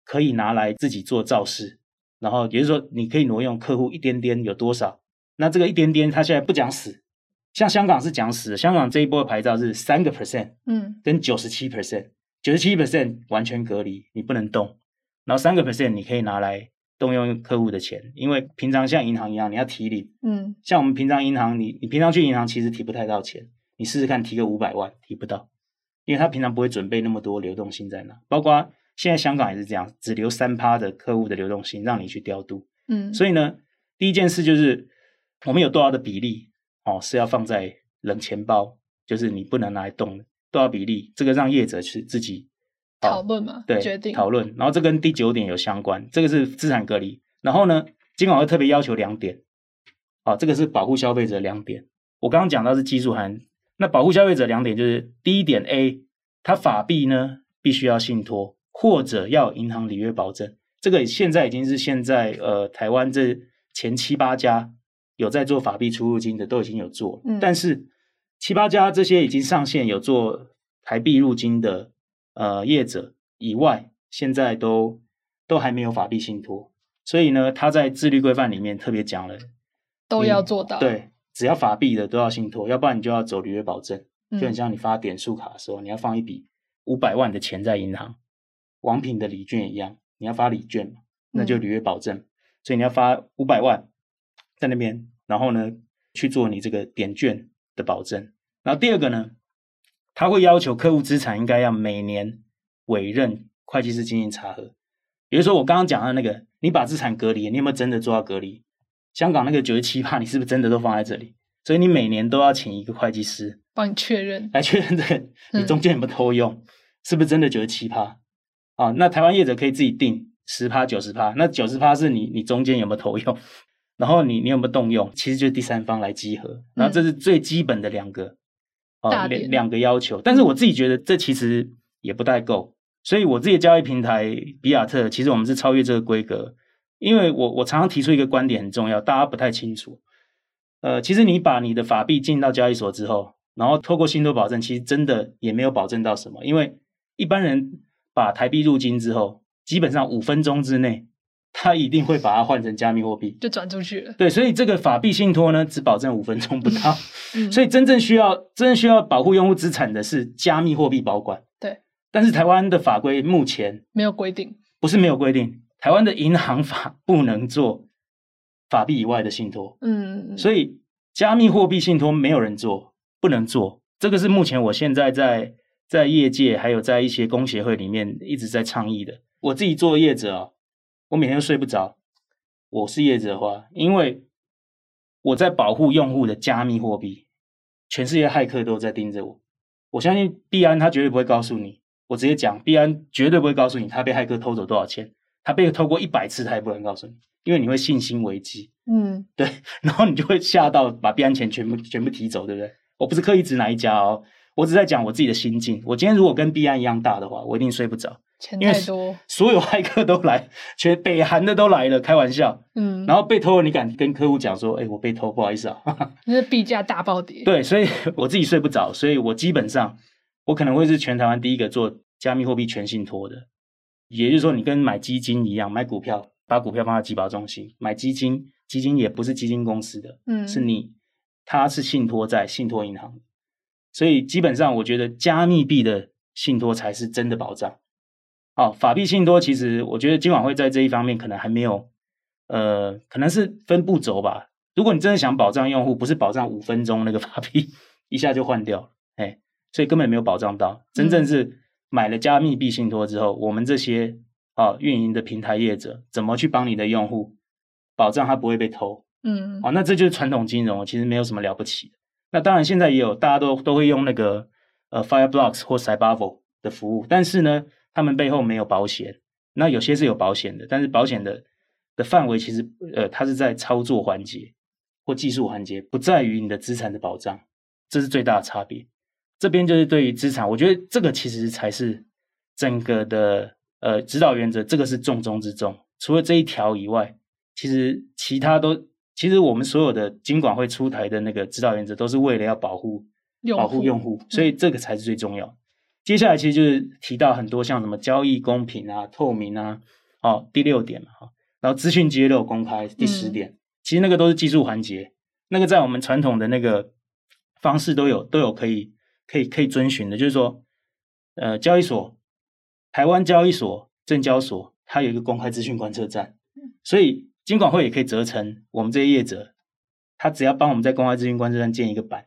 [0.06, 1.82] 可以拿来自己做造势？
[2.18, 5.02] 然后也就是说，你可以挪用客户一点点有多少？
[5.36, 7.04] 那这个一点点，他现在不讲死，
[7.52, 14.78] 像香港是讲死的，香港这一波的牌照是三个 percent，嗯，跟九十七 percent，九十七 percent 完全隔离，你不能动，
[15.26, 25.50] 然后三个 percent 你可以拿来动用客户的钱，因为平常像银行一样，你要提领，嗯，像我们平常银行，你你平常去银行其实提不太到钱，你试试看提个五百万，提不到，
[26.06, 33.58] 因为他平常不会准备那么多流动性在那，包括现在香港也是这样，只留三趴的客户的流动性让你去调度，嗯，所以呢，
[33.98, 34.88] 第一件事就是
[35.46, 36.52] 我们有多少的比例。
[36.90, 42.48] 哦，是要放在冷钱包，就是你不能拿来动的多少比例，这个让业者去自己
[43.02, 44.56] 讨论嘛，对，决定讨论。
[44.58, 47.22] 然后这跟第九点有相关，这个是资产隔离。
[47.42, 49.42] 然后呢，金管会特别要求两点，
[50.26, 51.86] 哦，这个是保护消费者两点。
[52.20, 53.40] 我刚刚讲到是技术含，
[53.78, 56.02] 那保护消费者两点就是第一点 A，
[56.44, 63.38] 它法币呢必须要信托或者要银行履约保证，这个现在已经是现在呃台湾这
[63.74, 64.72] 前七八家。
[65.18, 67.88] 有在做法币出入金的都已经有做，嗯、但是
[68.40, 70.48] 七八家这些已经上线有做
[70.84, 71.92] 台币入金的
[72.34, 75.02] 呃业者以外，现在都
[75.48, 76.72] 都还没有法币信托，
[77.04, 79.38] 所以呢，他在自律规范里面特别讲了，
[80.08, 80.80] 都要做到。
[80.80, 86.46] 对，只要法币的都要信托，要不然你就要走履约保证，就很像你发点数卡的时候，嗯、你要放一笔
[86.86, 88.16] 五百万的钱在银行，
[88.82, 92.26] 王品的礼券一样，你要发礼券嘛，那就履约保证，嗯、
[92.64, 93.90] 所以你要发五百万。
[94.60, 95.72] 在那边，然后呢，
[96.16, 97.48] 去做你这个点券
[97.78, 98.34] 的保证。
[98.64, 99.30] 然后第二个呢，
[100.14, 102.40] 他会要求客户资产应该要每年
[102.88, 104.74] 委任会计师进行查核。
[105.30, 108.64] 比如说我刚刚讲的那个，你把资产隔离，你有没有真的做到隔离？
[109.14, 111.36] 香港那个九十七趴，你是不是真的都放在这里？
[111.64, 116.64] 所以你每年都要请一个会计师帮你确认，来确认这个你中间有没有偷用，嗯、
[117.04, 118.20] 是不是真的九十七趴？
[118.76, 123.38] 啊，那台湾业者可以自己定十趴、九十趴，那九十趴是你你中间有没有偷用？
[123.98, 125.12] 然后你你有没有动用？
[125.16, 128.36] 其实就是第三方来集合，然后这是最基本的两个
[129.02, 130.22] 哦两点两个要求。
[130.22, 136.54] 但是我自己觉得这其实也不太够，所以我自己的交易平台比亚特，其实我们是超越这个规格。
[137.00, 140.00] 因为我我常常提出一个观点很重要，大家不太清楚。
[140.82, 146.78] 呃，其实你把你的法币进到交易所之后，然后透过信托保证，其实真的也没有保证到什么，因为
[147.16, 147.82] 一般人
[148.14, 151.07] 把台币入金之后，基本上五分钟之内。
[151.60, 154.14] 他一定会把它换成加密货币，就转出去了。
[154.14, 156.96] 对，所以这个法币信托呢，只保证五分钟不到。
[157.34, 161.42] 嗯、 所以真正需要、真正需要保护用户资产的是加密货币保管。
[161.60, 161.80] 对，
[162.12, 167.88] 但是台湾的法规目前没有规定，不是没有规定，台湾的银行法不能做
[168.70, 169.80] 法币以外的信托。
[169.82, 170.78] 嗯，所以
[171.12, 173.82] 加密货币信托没有人做，不能做。
[173.98, 175.56] 这个是目前我现在在
[175.90, 179.22] 在业界还有在一些工协会里面一直在倡议的。
[179.40, 180.50] 我自己做业者啊。
[181.10, 181.98] 我每天都睡不着。
[182.70, 184.24] 我是业者的话，因为
[185.22, 187.28] 我在保护用户的加密货币，
[187.88, 189.42] 全世界骇客都在盯着我。
[189.92, 197.14] 我相信币安他绝对不会告诉你，我直接讲，币安绝对不会告诉你他被骇客偷走多少钱，他被偷过一百次，他也不能告诉你，
[197.46, 198.72] 因为你会信心危机。
[198.86, 199.48] 嗯， 对，
[199.82, 202.70] 然后你就会吓到把币安钱全部全部提走，对不对？
[202.98, 204.24] 我不是刻意指哪一家哦，
[204.56, 205.82] 我只在讲我自己的心境。
[205.86, 208.20] 我今天如果跟币安一样大的话，我一定睡不着。
[208.40, 212.64] 钱太多， 所有骇客都来，全北韩的都来了，开玩笑。
[212.76, 215.78] 嗯，然后被偷了，你敢跟客户讲说：“哎、欸，我被偷，不好意思啊。
[216.26, 217.44] ”那是币价大暴跌。
[217.44, 219.98] 对，所以我自己睡不着，所以我基本上
[220.46, 223.48] 我可能会是全台湾第一个做加密货币全信托的。
[224.08, 230.94] 也就是说，你跟买基金一样，买股票，把股票放在集保中心，买基金，基金也不是基金公司的，嗯，是你，
[231.44, 233.20] 它是信托在信托银行，
[233.92, 237.80] 所以基本上我觉得加密币的信托才是真的保障。
[238.58, 241.90] 好，法币信托其实我觉得今晚会在这一方面可能还没有，
[242.48, 244.50] 呃，可能是分步骤吧。
[244.74, 247.70] 如果你真的想保障用户，不是保障五分钟那个法币
[248.10, 249.38] 一下就换掉了，哎，
[249.72, 250.82] 所以根本没有保障到。
[250.92, 254.18] 真正是买了加密币信托之后，我们这些
[254.56, 257.36] 啊运营的平台业者怎么去帮你的用户
[257.96, 259.06] 保障他不会被偷？
[259.22, 261.94] 嗯，哦，那这就是传统金融，其实没有什么了不起的。
[262.32, 264.48] 那当然现在也有大家都都会用那个
[264.90, 267.64] 呃 Fireblocks 或 Cybervault 的服务，但是呢。
[267.98, 269.22] 他们背后没有保险，
[269.54, 271.44] 那有些是有保险的，但是保险的
[271.96, 274.54] 的范围其实，呃，它是在操作环节
[275.04, 277.40] 或技术环节，不在于你的资产的保障，
[277.90, 278.86] 这是最大的差别。
[279.40, 282.06] 这边就是对于资产，我觉得这个其实才是
[282.56, 285.76] 整个的呃指导原则，这个是重中之重。
[285.98, 287.18] 除了这一条以外，
[287.56, 288.80] 其实其他都，
[289.16, 293.04] 其实我们所有的金管会出台的那个指导原则，都是为了要保护
[293.56, 295.58] 保护用户，所以这个才是最重要。
[296.08, 299.82] 接下来其实就是提到很多像什么交易公平啊、透明啊，
[300.22, 305.12] 哦，第六点嘛，哈，然后资讯揭露公开，第十点，嗯、其实那个都是技术环节，
[305.50, 306.94] 那个在我们传统的那个
[307.60, 308.94] 方式都有都有可以
[309.28, 310.64] 可以可以遵循的，就是说，
[311.36, 312.18] 呃，交易所、
[312.94, 316.38] 台湾交易所、证交所，它有一个公开资讯观测站，
[316.86, 319.54] 所以金管会也可以责成我们这些业者，
[320.18, 322.27] 他只要帮我们在公开资讯观测站建一个板，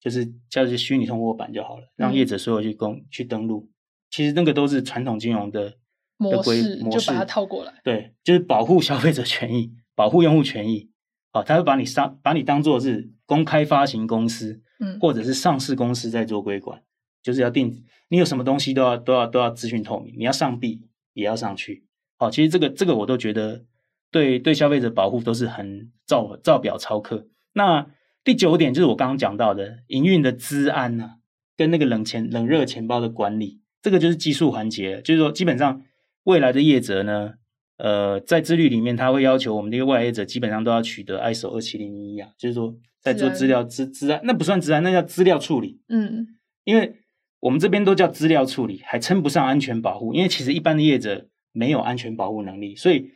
[0.00, 3.70] 就是叫做虚拟通货板就好了，让业者所有去公、嗯、去登录。
[4.10, 5.74] 其实那个都是传统金融的
[6.16, 7.74] 模式，模式就把它套过来。
[7.84, 10.90] 对，就是保护消费者权益，保护用户权益。
[11.32, 16.82] 哦，他会把你上把你当做是公开发行公司，嗯，或者是上市公司在做规管，
[17.22, 20.82] 就是要定你有什么东西都要都要都要资讯透明，你要上币
[21.12, 21.84] 也要上去。
[22.16, 23.64] 好、哦，其实这个这个我都觉得
[24.10, 27.28] 对对消费者保护都是很照照表操课。
[27.52, 27.86] 那
[28.30, 31.10] 第九点就是我刚刚讲到的营运的资安呐、啊，
[31.56, 33.60] 跟那个冷钱冷热钱包的管理。
[33.82, 35.82] 这个就是技术环节，就是说，基本上
[36.22, 37.32] 未来的业者呢，
[37.78, 45.80] 呃，在自律里面，他会要求我们这个外来业者基本上都要取得 ISO 二七零一啊，就是说，在做资料资资安，那不算资安，那叫资料处理。
[45.88, 46.28] 嗯，
[46.62, 46.94] 因为
[47.40, 53.10] 我们这边都叫资料处理，还称不上安全保护，因为其实一般的业者没有安全保护能力，所以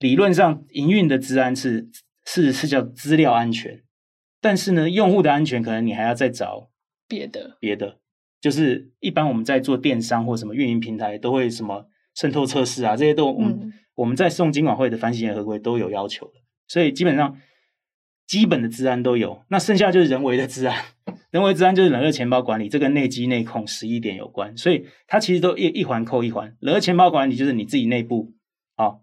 [0.00, 1.88] 理论上营运的资安是
[2.26, 3.83] 是是叫资料安全，
[4.44, 6.68] 但是呢，用户的安全可能你还要再找
[7.08, 7.98] 别的别的。
[8.42, 16.34] 就是一般我们在做电商或什么运营平台，都会什么渗透测试啊，这些都我们、嗯、我们在送金管会的反洗钱合规都有要求的，
[16.68, 17.38] 所以基本上
[18.26, 19.42] 基本的治安都有。
[19.48, 20.76] 那剩下就是人为的治安，
[21.32, 26.54] 人为治安就是冷热钱包管理，这跟内机内控十一点有关，所以它其实都一一环扣一环。
[26.60, 28.34] 冷热钱包管理就是你自己内部
[28.74, 28.96] 啊，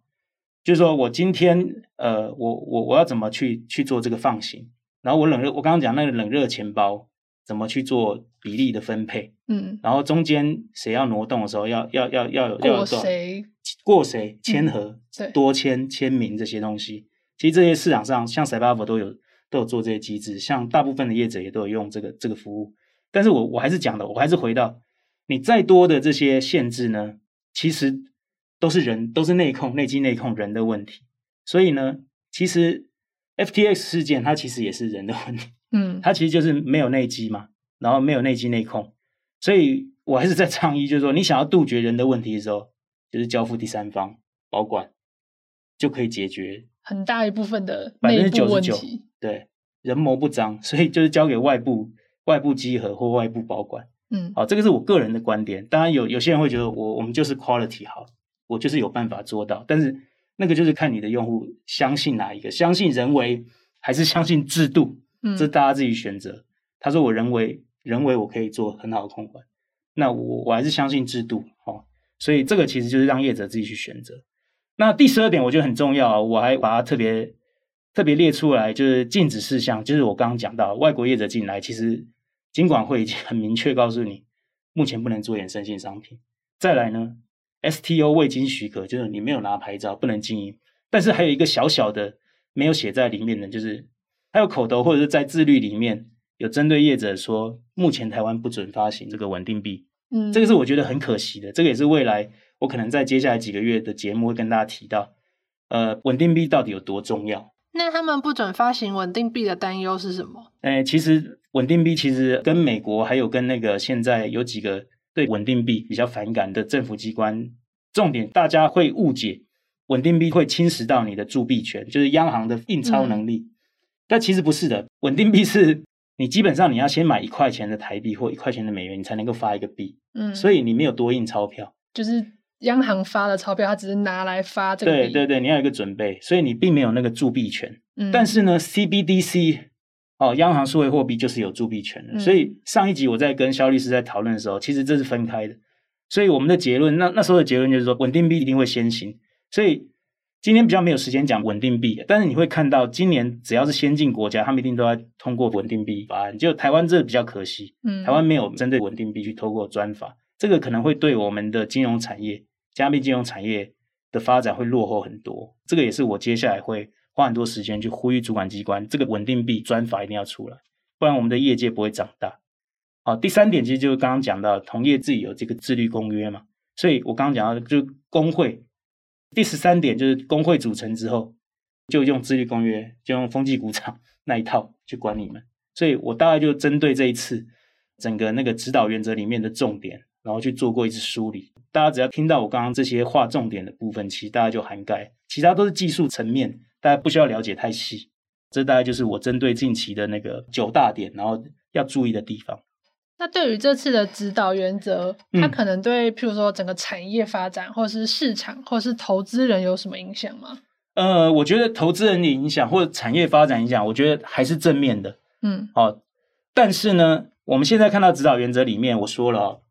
[0.64, 4.70] 就是说我今天呃，我我我要怎么去去做这个放行，
[5.02, 7.08] 然后我冷热，我刚刚讲那个冷热钱包。
[7.44, 9.34] 怎么去做比例的分配？
[9.48, 13.44] 嗯，然后中间谁要挪动的时候，要要要要有过谁
[13.84, 17.08] 过谁签合，对，多签签名这些东西。
[17.38, 19.18] 其实这些市场上像 Cyberver 都有
[19.50, 22.74] 都有做这些机制，像大部分的业者也都有用这个这个服务。
[23.12, 24.80] 但是我我还是讲的，我还是回到
[25.28, 27.16] 你再多的这些限制呢，
[27.52, 28.00] 其实
[28.60, 31.02] 都是人都是内控内机内控人的问题。
[31.44, 31.98] 所以呢，
[32.32, 32.88] 其实
[33.38, 35.50] FTX 事件它其实也是人的问题。
[35.72, 38.94] 嗯，它其实就是没有内机嘛，然后没有内机内控，
[39.40, 42.70] 所以我还是在倡议，就是说你想要杜绝人的问题的时候，
[43.10, 44.18] 就是交付第三方
[44.50, 44.92] 保管，
[45.78, 47.96] 就可以解决很大一部分的。
[48.02, 48.76] 百分之九十九，
[49.20, 49.48] 对，
[49.82, 51.92] 人模不张，所以就是交给外部
[52.26, 53.88] 外部稽核或外部保管。
[54.10, 55.66] 嗯，好，这个是我个人的观点。
[55.68, 58.06] 当然有有些人会觉得我我们就是 quality 好，
[58.48, 59.96] 我就是有办法做到，但是
[60.42, 63.46] 那个就是看你的用户相信哪一个，相信人为
[63.80, 64.98] 还是相信制度。
[65.38, 66.32] 这大家自己选择。
[66.32, 66.46] 嗯、
[66.80, 69.46] 他说：“我人为人为，我可以做很好的控管。
[69.94, 71.86] 那我我还是相信制度哦。
[72.18, 74.24] 所以这个其实就是让业者自己去选择。
[74.78, 77.36] 那第十二点我觉得很重要啊，我还把它特别
[77.94, 79.86] 特别列出来，就是禁止事项。
[79.86, 82.08] 就是我刚刚讲到，外国业者进来，其实
[82.52, 84.24] 金管会已经很明确告诉你，
[84.74, 86.18] 目前不能做衍生性商品。
[86.58, 87.18] 再来呢
[87.62, 90.58] ，STO 未经许可，就是你没有拿牌照，不能经营。
[90.90, 92.16] 但是还有一个小小的
[92.54, 93.88] 没有写在里面的，就是。”
[94.34, 96.06] 还有口头或者是在自律里面
[96.38, 101.52] 有针对业者说，目前台湾不准发行这个稳定币，嗯，这个是我觉得很可惜的。
[101.52, 105.16] 这个也是未来我可能在接下来几个月的节目会跟大家提到，
[105.68, 107.54] 呃，稳定币到底有多重要？
[107.74, 110.54] 那他们不准发行稳定币的担忧是什么？
[110.62, 117.52] 诶，其实稳定币其实跟美国还有跟那个现在有几个对稳定币比较反感的政府机关，
[117.94, 119.42] 重点大家会误解，
[119.88, 123.38] 稳定币会侵蚀到你的铸币权，就是央行的印钞能力。
[123.38, 123.48] 嗯
[124.08, 125.84] 但其实不是的，稳定币是
[126.18, 129.98] 你基本上你要先买一块钱的台币或一块钱的美元，你才能够发一个币。
[130.14, 132.22] 嗯，所以你没有多印钞票，就是
[132.60, 134.98] 央行发的钞票，它只是拿来发这个币。
[134.98, 137.80] 对对对，你要有一个准备，所以你并没有那个铸币权。
[137.96, 139.60] 嗯，但是呢，CBDC
[140.22, 142.14] 哦，央行数位货币就是有铸币权的。
[142.14, 145.56] 嗯，所以上一集我在跟肖律师在讨论的时候，其实这是分开的。
[146.10, 149.18] 所以我们的结论，那那时候的结论就是说，稳定币一定会先行。
[149.50, 149.88] 所以。
[150.44, 156.36] 今天比较没有时间讲稳定币，但是你会看到今年只要是先进国家，他们一定都要通过稳定币法案。
[156.36, 162.44] 就台湾这个比较可惜，嗯，台湾没有针对稳定币去透过专法，这个可能会对我们的金融产业、
[162.74, 163.72] 加密金融产业
[164.12, 165.56] 的发展会落后很多。
[165.68, 170.58] 这个也是我接下来会花很多时间去呼吁主管机关，这个稳定币专法一定要出来，
[170.98, 172.40] 不然我们的业界不会长大。
[173.04, 176.44] 好，第三点其实就是刚刚讲到同业自己有这个自律公约嘛，
[176.76, 178.64] 所以我刚刚讲到就是工会。
[179.34, 181.34] 第十三点就是工会组成之后，
[181.88, 185.42] 就用自律公约，就用风纪股长 那一套去管你们。
[185.74, 187.48] 所以我大概就针对这一次
[187.98, 191.54] 整个那个指导原则里面的重点，然后去做过一次梳理。
[191.72, 198.10] 大家只要听到我刚刚这些划重点的部分，其实大家就涵盖，其他都是技术层面，大家不需要了解太细。
[198.50, 202.60] 这大概就是我针对近期的那个九大点，然后要注意的地方。
[203.18, 210.60] 那对于这次的指导原则，它可能对譬如说整个产业发展，或是市场，或是投资人有什么影响吗？
[210.96, 215.18] 呃，我觉得投资人的影响或者产业发展影响，我觉得还是正面的。
[215.42, 216.00] 嗯，好，
[216.54, 219.62] 但是呢，我们现在看到指导原则里面，我说了，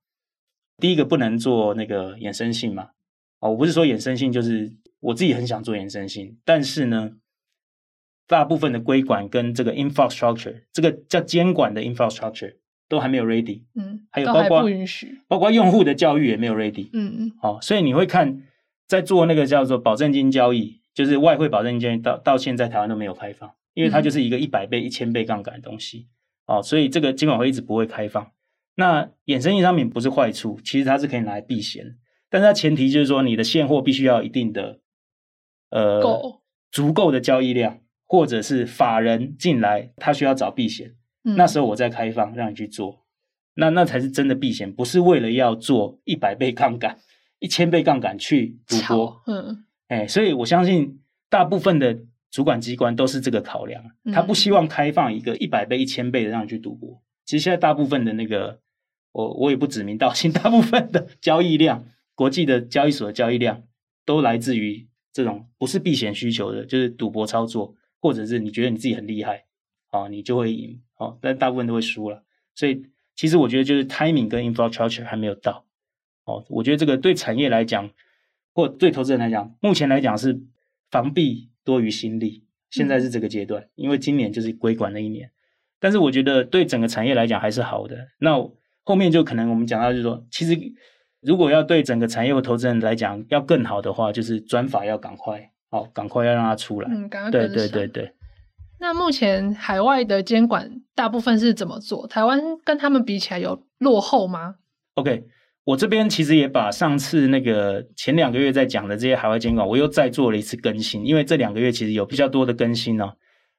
[0.79, 2.91] 第一个不能做那个衍生性嘛。
[3.41, 7.13] 哦，我不是说衍生性，就是我自己很想做衍生性，但是呢，
[8.27, 12.57] 大部分的规管跟这个 infrastructure，这个叫监管的 infrastructure
[12.89, 13.63] 都还没有 ready。
[13.75, 16.89] 嗯，还有包括不允许，包括用户的教育也没有 ready。
[16.93, 18.43] 嗯嗯，好，所以你会看
[18.87, 20.81] 在做那个叫做保证金交易。
[20.93, 26.09] 就是外汇保证金到到现在台湾都没有开放，因为它就是一个一百倍、一千倍杠杆的东西
[26.47, 28.33] 哦，所以这个监管会一直不会开放。
[28.75, 31.97] 那衍生性商品不是坏处，其实它是可以拿来避险，
[32.29, 34.81] 但是它前提就是说你的现货必须要有一定的
[35.71, 36.41] 呃
[36.71, 40.95] 足够的交易量，或者是法人进来他需要找避险，
[41.25, 43.05] 嗯、那时候我再开放让你去做，
[43.55, 46.99] 那那才是真的避险，不是为了要做一百倍杠杆、
[47.39, 49.65] 一千倍杠杆去赌博，嗯。
[49.89, 51.99] 哎，所以我相信大部分的
[52.31, 57.03] 主管机关都是这个考量，他不希望开放一个一百倍、一千倍的让你去赌博。
[57.27, 58.61] 其实现在大部分的那个，
[59.11, 63.65] 我我也不指名道姓， 大部分的交易量，国际的交易所的交易量，
[64.07, 69.45] 都来自于这种不是避险需求的，就是赌博操作，或者是你觉得你自己很厉害，
[69.91, 72.25] 啊，你就会赢，哦，但大部分都会输了。
[72.55, 72.83] 所以
[73.15, 75.65] 其实我觉得就是 timing 跟 infrastructure 还没有到，
[76.25, 77.91] 哦，我觉得这个对产业来讲。
[78.53, 80.43] 或对投资人来讲，目前来讲是
[80.91, 85.31] 防弊多于心力，现在是这个阶段，嗯、因为今年就是规管的一年。
[85.79, 88.09] 但是我觉得对整个产业来讲还是好的。
[88.19, 88.37] 那
[88.83, 90.59] 后面就可能我们讲到，就是说，其实
[91.21, 96.89] 如果要对整个产业或投资人来讲要更好的话，就是专法要赶快，好，赶快要让它出来。
[96.91, 98.13] 嗯，赶快对对对对。
[98.79, 102.07] 那目前海外的监管大部分是怎么做？
[102.07, 104.57] 台湾跟他们比起来有落后吗
[104.95, 105.25] ？OK。
[105.65, 113.17] 我这边其实也把上次那个前两个月在讲的这些海外监管，我又再做了一次更新，因为这两个月其实有比较多的更新呢、哦。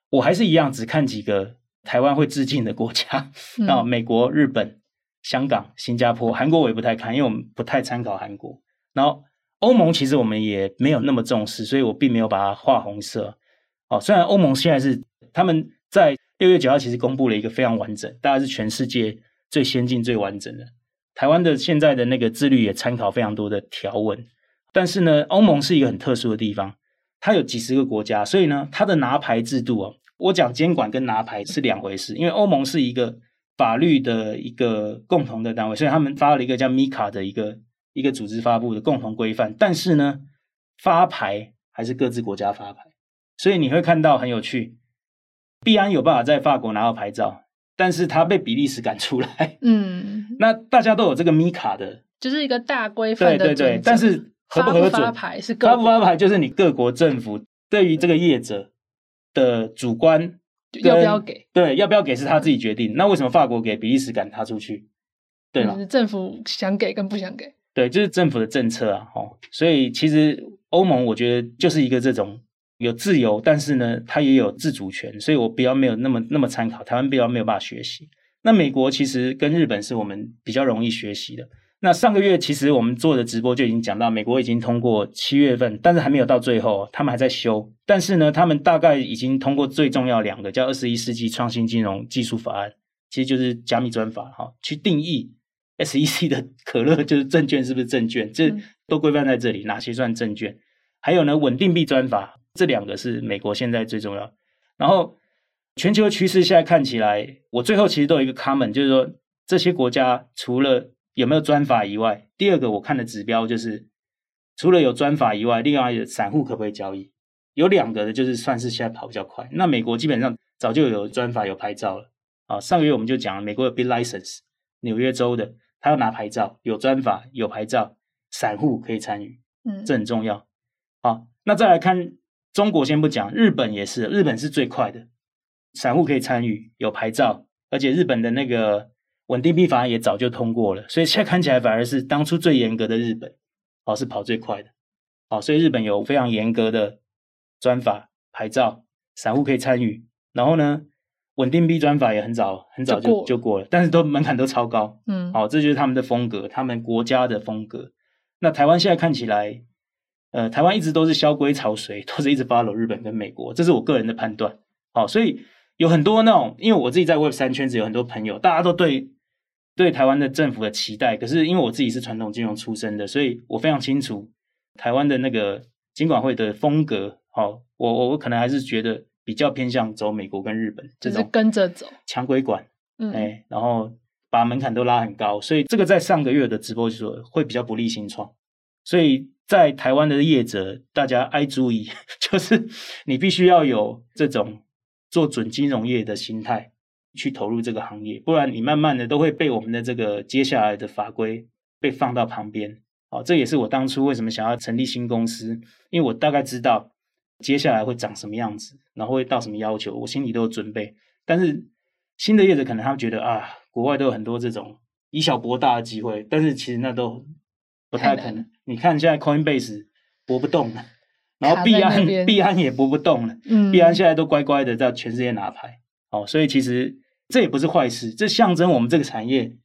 [0.09, 3.31] 我还是一样只看几个台湾会致敬的国家
[3.67, 4.80] 啊，美国、日本、
[5.21, 8.61] 香港、新加坡、韩国我也不太看，因为我们不太参考韩国。
[8.93, 9.23] 然后
[9.59, 13.37] 欧盟其实我们也没有那么重视，所以我并没有把它画红色。
[13.87, 15.03] 哦，虽然欧盟现在是
[15.33, 19.17] 他们在六月九号其实公布了一个非常完整，大概是全世界
[19.49, 20.65] 最先进、最完整的。
[21.13, 24.25] 台湾的现在的那个自律也参考非常多的条文，
[24.73, 26.73] 但是呢，欧盟是一个很特殊的地方，
[27.19, 33.17] 它有几十个国家，所以呢，它的拿牌制度哦，我讲监管跟拿牌是两回事，因为欧盟是一个
[33.61, 37.59] 法律的一个共同的单位，所以他们发了一个叫 MiCA 的一个
[37.93, 40.21] 一个组织发布的共同规范，但是呢，
[40.81, 42.85] 发牌还是各自国家发牌，
[43.37, 44.77] 所以你会看到很有趣，
[45.63, 47.43] 币安有办法在法国拿到牌照。
[47.77, 53.81] 但是他被比利时赶出来，嗯， 那大家都有这个米卡的，就是一个大规范的，对对对。
[53.83, 55.01] 但是合不合准？
[55.01, 58.71] 发牌是各发不发牌，就是你各国政府对于这个业者
[59.33, 60.39] 的主观
[60.83, 61.47] 要不要给？
[61.53, 62.93] 对，要不要给是他自己决定。
[62.95, 64.87] 那为什么法国给比利时赶他出去？
[65.51, 65.77] 对吗？
[65.85, 67.53] 政府想给跟不想给？
[67.73, 72.39] 对，就是政府的政策啊，哦，所以其实欧盟我觉得就是一个这种。
[72.77, 76.83] 有自由，但是呢，它也有自主权，所以我比较没有那么那么参考。
[76.83, 78.09] 台湾比较没有办法学习。
[78.41, 81.47] 那美国其实跟日本是我们比较容易学习的。
[81.83, 87.71] 那上个月其实我们做的直播就已经讲到，美国已经通过七月份，但是还没有到最后，他们还在修。
[87.87, 92.71] 但是呢，他们大概已经通过最重要两个，叫二十一世纪创新金融技术法案，
[93.09, 95.33] 其实就是加密专法哈，去定义
[95.79, 98.53] SEC 的可乐就是证券是不是证券，这
[98.87, 100.55] 都规范在这里，哪些算证券？
[100.99, 102.37] 还有呢，稳定币专法。
[102.53, 104.33] 这两个是美国现在最重要。
[104.77, 105.17] 然后
[105.77, 109.09] 全球趋势现在看起来，我最后其实都有一个 comment，就是说
[109.47, 113.87] 这些国家除了有没有专法以外，第二个我看的指标就是
[114.55, 117.11] 除了有专法以外，另外有散户可不可以交易？
[117.53, 119.47] 有两个的就是算是现在跑比较快。
[119.51, 122.11] 那美国基本上早就有专法有牌照了
[122.47, 122.59] 啊。
[122.59, 124.39] 上个月我们就讲了美国有 BitLicense，
[124.81, 127.97] 纽约州的他要拿牌照，有专法有牌照，
[128.29, 130.47] 散户可以参与，嗯，这很重要。
[131.01, 132.13] 好，那再来看。
[132.53, 135.07] 中国先不讲，日本也是，日本是最快的，
[135.73, 138.91] 散户可以参与，有牌照，而且日本的那个
[139.31, 143.33] 稳定币法案也早就通过了，所以现在看起来反而是当初最严格的日本，
[143.85, 144.69] 哦，是跑最快的，
[145.29, 146.99] 哦，所以日本有非常严格的
[147.59, 148.83] 专法牌照，
[149.15, 150.03] 散户可以参与，
[150.33, 150.81] 然后呢，
[151.35, 157.91] 稳定币专法也很早很早就就过，了，但是都门槛都超高，嗯，好，哦，这就是他们的风格，他们国家的风格。
[158.39, 159.63] 那台湾现在看起来。
[160.33, 164.59] 呃，台湾一直都是萧规曹随， 都是一直 follow 日本跟美国，这是我个人的判断。
[164.93, 165.41] 好，所以
[165.75, 169.09] 有很多那种，因为我自己在 Web 三圈子有很多朋友，大家都对
[169.75, 171.17] 对台湾的政府的期待。
[171.17, 174.29] 可是因为我自己是传统金融出身的，所以我非常清楚
[174.75, 175.63] 台湾的那个
[175.93, 177.19] 金管会的风格。
[177.29, 182.67] 好，我我我可能还是觉得比较偏向走美国跟日本这种，就是跟着走，强规管，
[182.97, 183.91] 嗯，哎，然后
[184.29, 188.31] 把门槛都拉很高，所以这个在上个月的直播就说会比较不利新创，
[188.83, 189.29] 所以。
[189.47, 191.89] 在台湾的业者，大家爱注意，
[192.21, 192.69] 就是
[193.05, 194.61] 你必须要有这种
[195.09, 196.70] 做准金融业的心态
[197.13, 201.47] 去投入这个行业，不然你慢慢的都会被我们的这个接下来的法规
[201.79, 202.81] 被放到旁边。
[203.09, 205.59] 哦，这也是我当初为什么想要成立新公司，
[205.89, 206.91] 因为我大概知道
[207.39, 210.95] 接下来会长什么样子，然后会到什么要求，我心里都有准备。
[211.25, 211.65] 但是
[212.17, 214.77] 新的业者可能他们觉得啊，国外都有很多这种
[215.09, 217.25] 以小博大的机会，但是其实那都。
[217.89, 219.87] 不太可能，你看现在 Coinbase
[220.25, 220.85] 博不动了，
[221.39, 225.80] 然后币安币安也博不动了，嗯，币安现在都乖乖的在全世界拿牌，
[226.11, 226.97] 哦，所以其实
[227.29, 229.57] 这也不是坏事，这象征我们这个产业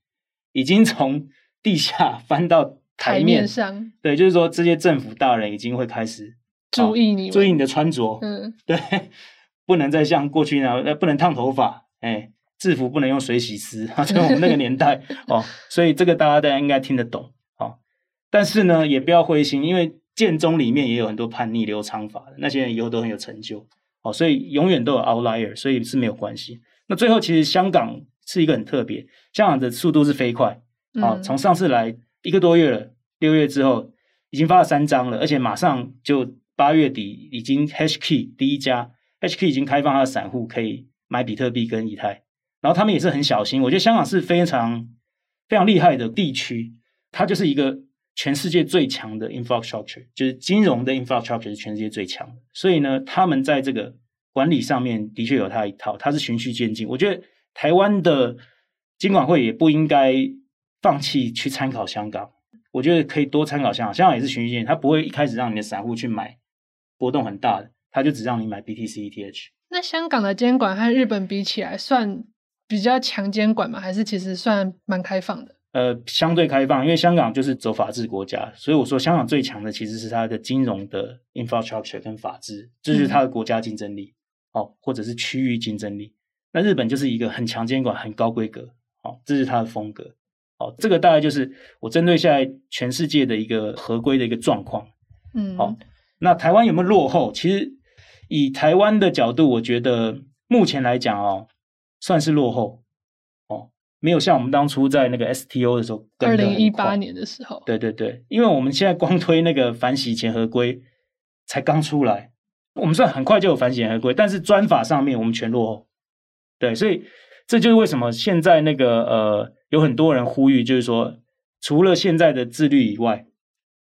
[0.52, 1.28] 已经从
[1.62, 6.36] 地下 翻到台面，上，对，就是说这些政府大人已经会开始
[6.70, 8.78] 注意你，注意你的穿着，嗯，对，
[9.66, 17.32] 不能再像过去那样，不能烫头发，哎，制服不能用水洗丝， 在我们那个年代，哦，所以这个大家大家应该听得懂。
[18.28, 23.66] 但是呢，也不要灰心，因为建中里面也有很多叛逆留长发的那些人，以后都很有成就，
[24.08, 26.60] 哦，所以永远都有 outlier，所以是没有关系。
[26.88, 30.60] 那最后其实香港是一个很特别，香港的速度是飞快，
[31.00, 33.92] 啊、哦，从上次来一个多月了，六月之后
[34.30, 38.90] 已经发了三张了，而且马上就八月底已经 HK 第一家
[39.20, 42.22] HK 已经开放它的散户可以买比特币跟以太，
[42.60, 44.88] 然后他们也是很小心，我觉得香港是非常
[45.48, 46.74] 非常厉害的地区，
[47.10, 47.85] 它就是一个。
[48.16, 53.94] 全世界最强的 infrastructure 就是金融的 infrastructure 是全世界最强的，所以呢，他们在这个
[54.32, 56.88] 管理上面的确有他一套，他是循序渐进。
[56.88, 57.22] 我觉得
[57.54, 58.36] 台湾的
[58.98, 60.14] 金管会也不应该
[60.80, 62.30] 放弃去参考香港，
[62.72, 66.38] 我觉得可以多参考香港，香港也是循序渐进，他不会一开始让你的散户去买
[66.96, 69.48] 波动很大的，他就只让你买 BTC ETH。
[69.68, 72.24] 那香港的监管和日本比起来，算
[72.66, 73.78] 比较强监管吗？
[73.78, 75.55] 还是其实算蛮开放的？
[75.76, 84.14] 呃，相对开放，因为香港就是走法治国家，所以我说香港最强的其实是它的金融的 infrastructure 跟法治，这就是它的国家竞争力，
[84.54, 86.14] 嗯、哦，或者是区域竞争力。
[86.54, 88.62] 那日本就是一个很强监管、很高规格，
[89.02, 90.14] 哦，这是它的风格，
[90.58, 94.88] 哦，这个大概就是我针对现在全世界的一个合规的一个状况，
[95.34, 95.76] 嗯，好、哦，
[96.20, 97.30] 那台湾有没有落后？
[97.32, 97.70] 其实
[98.28, 101.48] 以台湾的角度，我觉得目前来讲哦，
[102.00, 102.82] 算是落后。
[103.98, 110.82] 没有像我们当初在那个 STO 的时候，二零一八年的时候，对对对，因为我们现在光推那个反洗钱合规
[111.46, 112.32] 才刚出来，
[112.74, 115.88] 我们算很快就有反洗钱合规，但是专法上面我们全落后，
[116.58, 117.04] 对，所以
[117.46, 121.18] 这就是为什么现在那个呃有很多人呼吁，就是说
[121.60, 123.26] 除了现在的自律以外，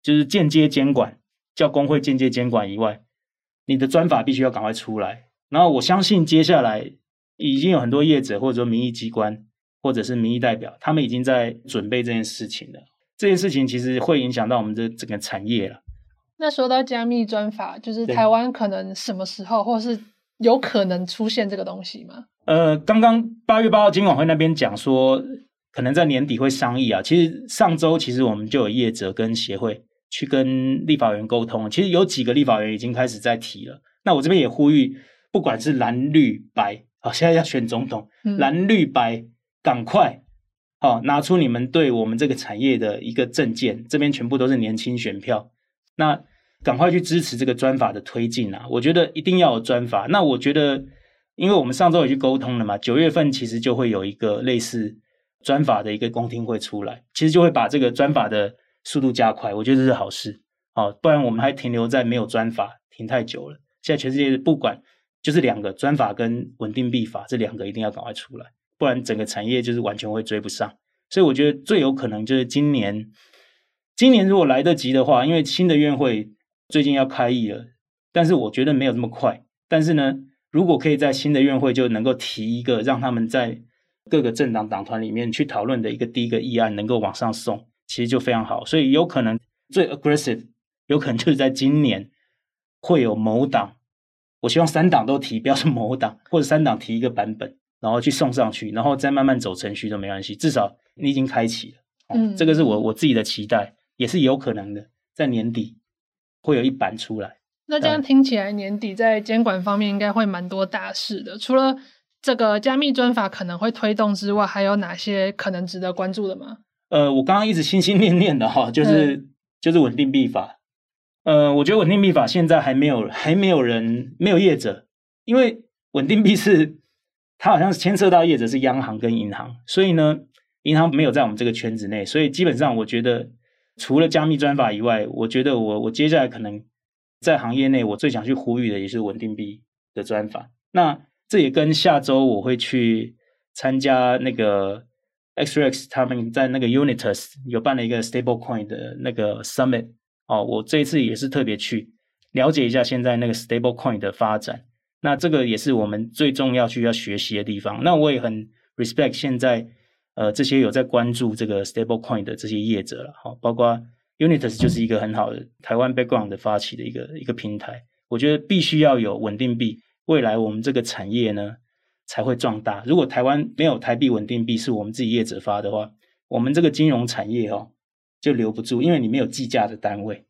[0.03, 1.19] 就是间接监管，
[1.55, 3.01] 叫工会间接监管以外，
[3.65, 6.91] 你的专法必须要赶快出来，然后我相信接下来
[7.37, 9.45] 已经有很多业者或者说民意机关。
[9.81, 12.79] 或者是民意代表，他们已经在准备这件事情了。
[13.17, 15.81] 这件事情其实会影响到我们的整个产业了。
[16.37, 19.99] 那说到加密专法，就是台湾可能什么时候，或是
[20.39, 22.25] 有可能出现这个东西吗？
[22.45, 25.23] 呃，刚刚八月八号金管会那边讲说，
[25.71, 26.99] 可能在年底会商议啊。
[27.03, 33.79] 其实上周其实我们就有业者跟协会去跟立法员沟通，其实有几个立法员已经开始在提了。
[34.03, 34.97] 那我这边也呼吁，
[35.31, 39.23] 不管是蓝绿白，啊，现在要选总统，嗯、蓝绿白。
[39.63, 40.23] 赶快，
[40.79, 45.51] 好、哦、拿出你们对我们这个产业的一个政见，这边全部都是年轻选票。
[45.97, 46.23] 那
[46.63, 48.65] 赶快去支持这个专法的推进啊！
[48.69, 50.07] 我觉得一定要有专法。
[50.09, 50.83] 那我觉得，
[51.35, 54.97] 因为我们上周也去沟通了嘛，九月份其实就会有一个类似
[55.43, 59.53] 专法的一个公听会出来，其实就会把这个专法的速度加快。
[59.53, 60.41] 我觉得这是好事，
[60.75, 63.57] 哦，不然我们还停留在没有专法停太久了。
[63.81, 64.81] 现在全世界不管
[65.23, 68.47] 就是两个专法跟稳定币法这两个一定要赶快出来。
[68.81, 70.73] 不然整个产业就是完全会追不上，
[71.07, 73.11] 所以我觉得最有可能就是今年。
[73.95, 76.31] 今年如果来得及的话，因为新的院会
[76.67, 77.67] 最近要开议了，
[78.11, 79.43] 但是我觉得没有这么快。
[79.67, 80.15] 但是呢，
[80.49, 83.61] 如果可以在新的院会就能够提一个让他们在
[84.09, 88.65] 各个政党党团里面去讨论的一个第一个议案，能够往上送，其实就非常好。
[88.65, 90.47] 所以有可能最 aggressive，
[90.87, 92.09] 有可能就是在今年
[92.79, 93.75] 会有某党，
[94.39, 97.59] 我希望三党都提，不要说某党或者三党提一个版本。
[97.81, 101.77] 然后去送上去，然后再慢慢走程序都没关系，至少你已经开启了。
[102.13, 105.77] 嗯，这个是我我自己的期待，也是有可能的，在年底
[106.41, 107.37] 会有一版出来。
[107.67, 111.37] 那这样听起来，年底在监管方面应该会蛮多大事的。
[111.37, 111.75] 除了
[112.21, 116.57] 这个加密专法可能会推动之外，还有哪些可能值得关注的吗？
[116.89, 119.29] 呃，我刚刚一直心心念念的哈，就是、嗯、
[119.61, 120.59] 就是稳定币法。
[121.23, 124.87] 呃，我觉得稳定币法现在还没有还没有人没有业者，
[125.23, 126.80] 因为稳定币是
[127.43, 130.19] 它好像是牵涉到业者是央行跟银行，所以呢，
[130.61, 133.31] 银行没有在我们这个圈子内，所以基本上我觉得
[133.77, 136.63] 除了加密专法以外，我觉得我我接下来可能
[137.19, 139.63] 在行业内我最想去呼吁的也是稳定币
[139.95, 140.51] 的专法。
[140.71, 143.15] 那这也跟下周我会去
[143.55, 144.85] 参加那个
[145.35, 149.87] XRX 他们在那个 Unitas 有办了一个 Stablecoin 的那个 Summit。
[150.27, 151.89] 哦，我这一次也是特别去
[152.33, 154.65] 了解一下现在那个 stable coin 的发展，
[155.01, 157.83] 那这个也是我们最重要需要学习的地方。
[157.83, 159.67] 那我也很 respect 现在
[160.15, 163.81] 呃这些有在关注这个 stable coin 的这些业者了，哈，包括
[164.17, 167.83] Unitas 就是一个很好的台湾 background 的发起的一个一个平台。
[168.07, 171.57] 我觉得必须要有稳定币，未来我们这个产业呢
[172.05, 172.83] 才会壮大。
[172.85, 175.91] 如果台湾没有台币稳定币是我们自己业者发的话，
[176.27, 177.71] 我们这个金融产业哦。
[178.21, 180.25] 就留不住，因为你没有计价的单位，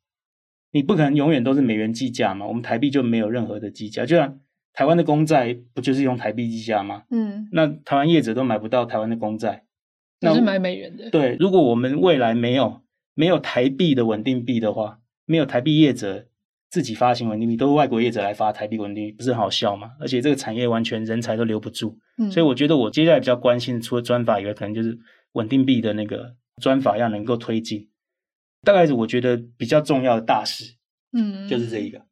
[0.71, 2.47] 你不可能永远都是美元计价嘛。
[2.47, 4.39] 我们台币就没有任何的计价，就像
[4.73, 7.03] 台湾的公债不就是用台币计价吗？
[7.09, 9.63] 嗯，那台湾业者都买不到台湾的公债，
[10.19, 11.09] 那是买美元的。
[11.09, 12.81] 对，如果我们未来没有
[13.13, 16.27] 没有台币的稳定币的话，没有台币业者
[16.69, 19.91] 自己发行稳定币，都是外国业者来发台币稳定币，不是很好笑吗？
[19.99, 24.97] 而且这个产业完全人才都留不住，嗯，所以我觉得我接下来比较关心的，除了专法以外，可能就是
[25.33, 26.35] 稳定币的那个。
[26.61, 27.89] 专法要能够推进，
[28.61, 30.75] 大概是我觉得比较重要的大事，
[31.11, 32.05] 嗯，就是这一个。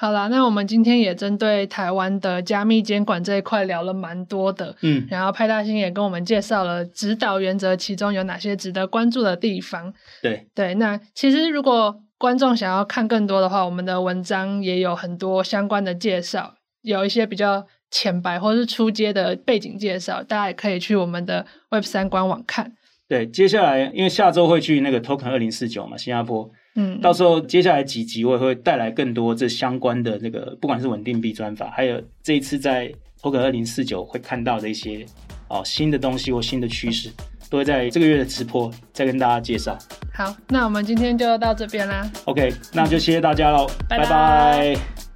[0.00, 9.92] 好啦，那我们今天也针对台湾的加密监管这一块聊了蛮多的，嗯，然后派大星也跟我们介绍了指导原则，其中有哪些值得关注的地方。
[10.22, 22.72] 对对，那其实如果观众想要看更多的话，我们的文章也有很多相关的介绍，有一些比较浅白或是出街的背景介绍，大家也可以去我们的 Web 三官网看。
[23.08, 26.48] 对，接下来因为下周会去那个 Token 二零四九嘛，新加坡，
[26.80, 32.88] 嗯，到时候接下来几集我也会带来更多这相关的这个，不管是稳定币专法，还有这一次在
[33.20, 35.04] Token 二零四九会看到的一些
[35.48, 37.10] 哦新的东西或新的趋势，
[37.50, 39.76] 都会在这个月的直播再跟大家介绍。
[40.14, 42.08] 好，那我们今天就到这边啦。
[42.26, 44.04] OK，那就谢谢大家喽，拜拜。
[44.04, 45.07] 拜拜。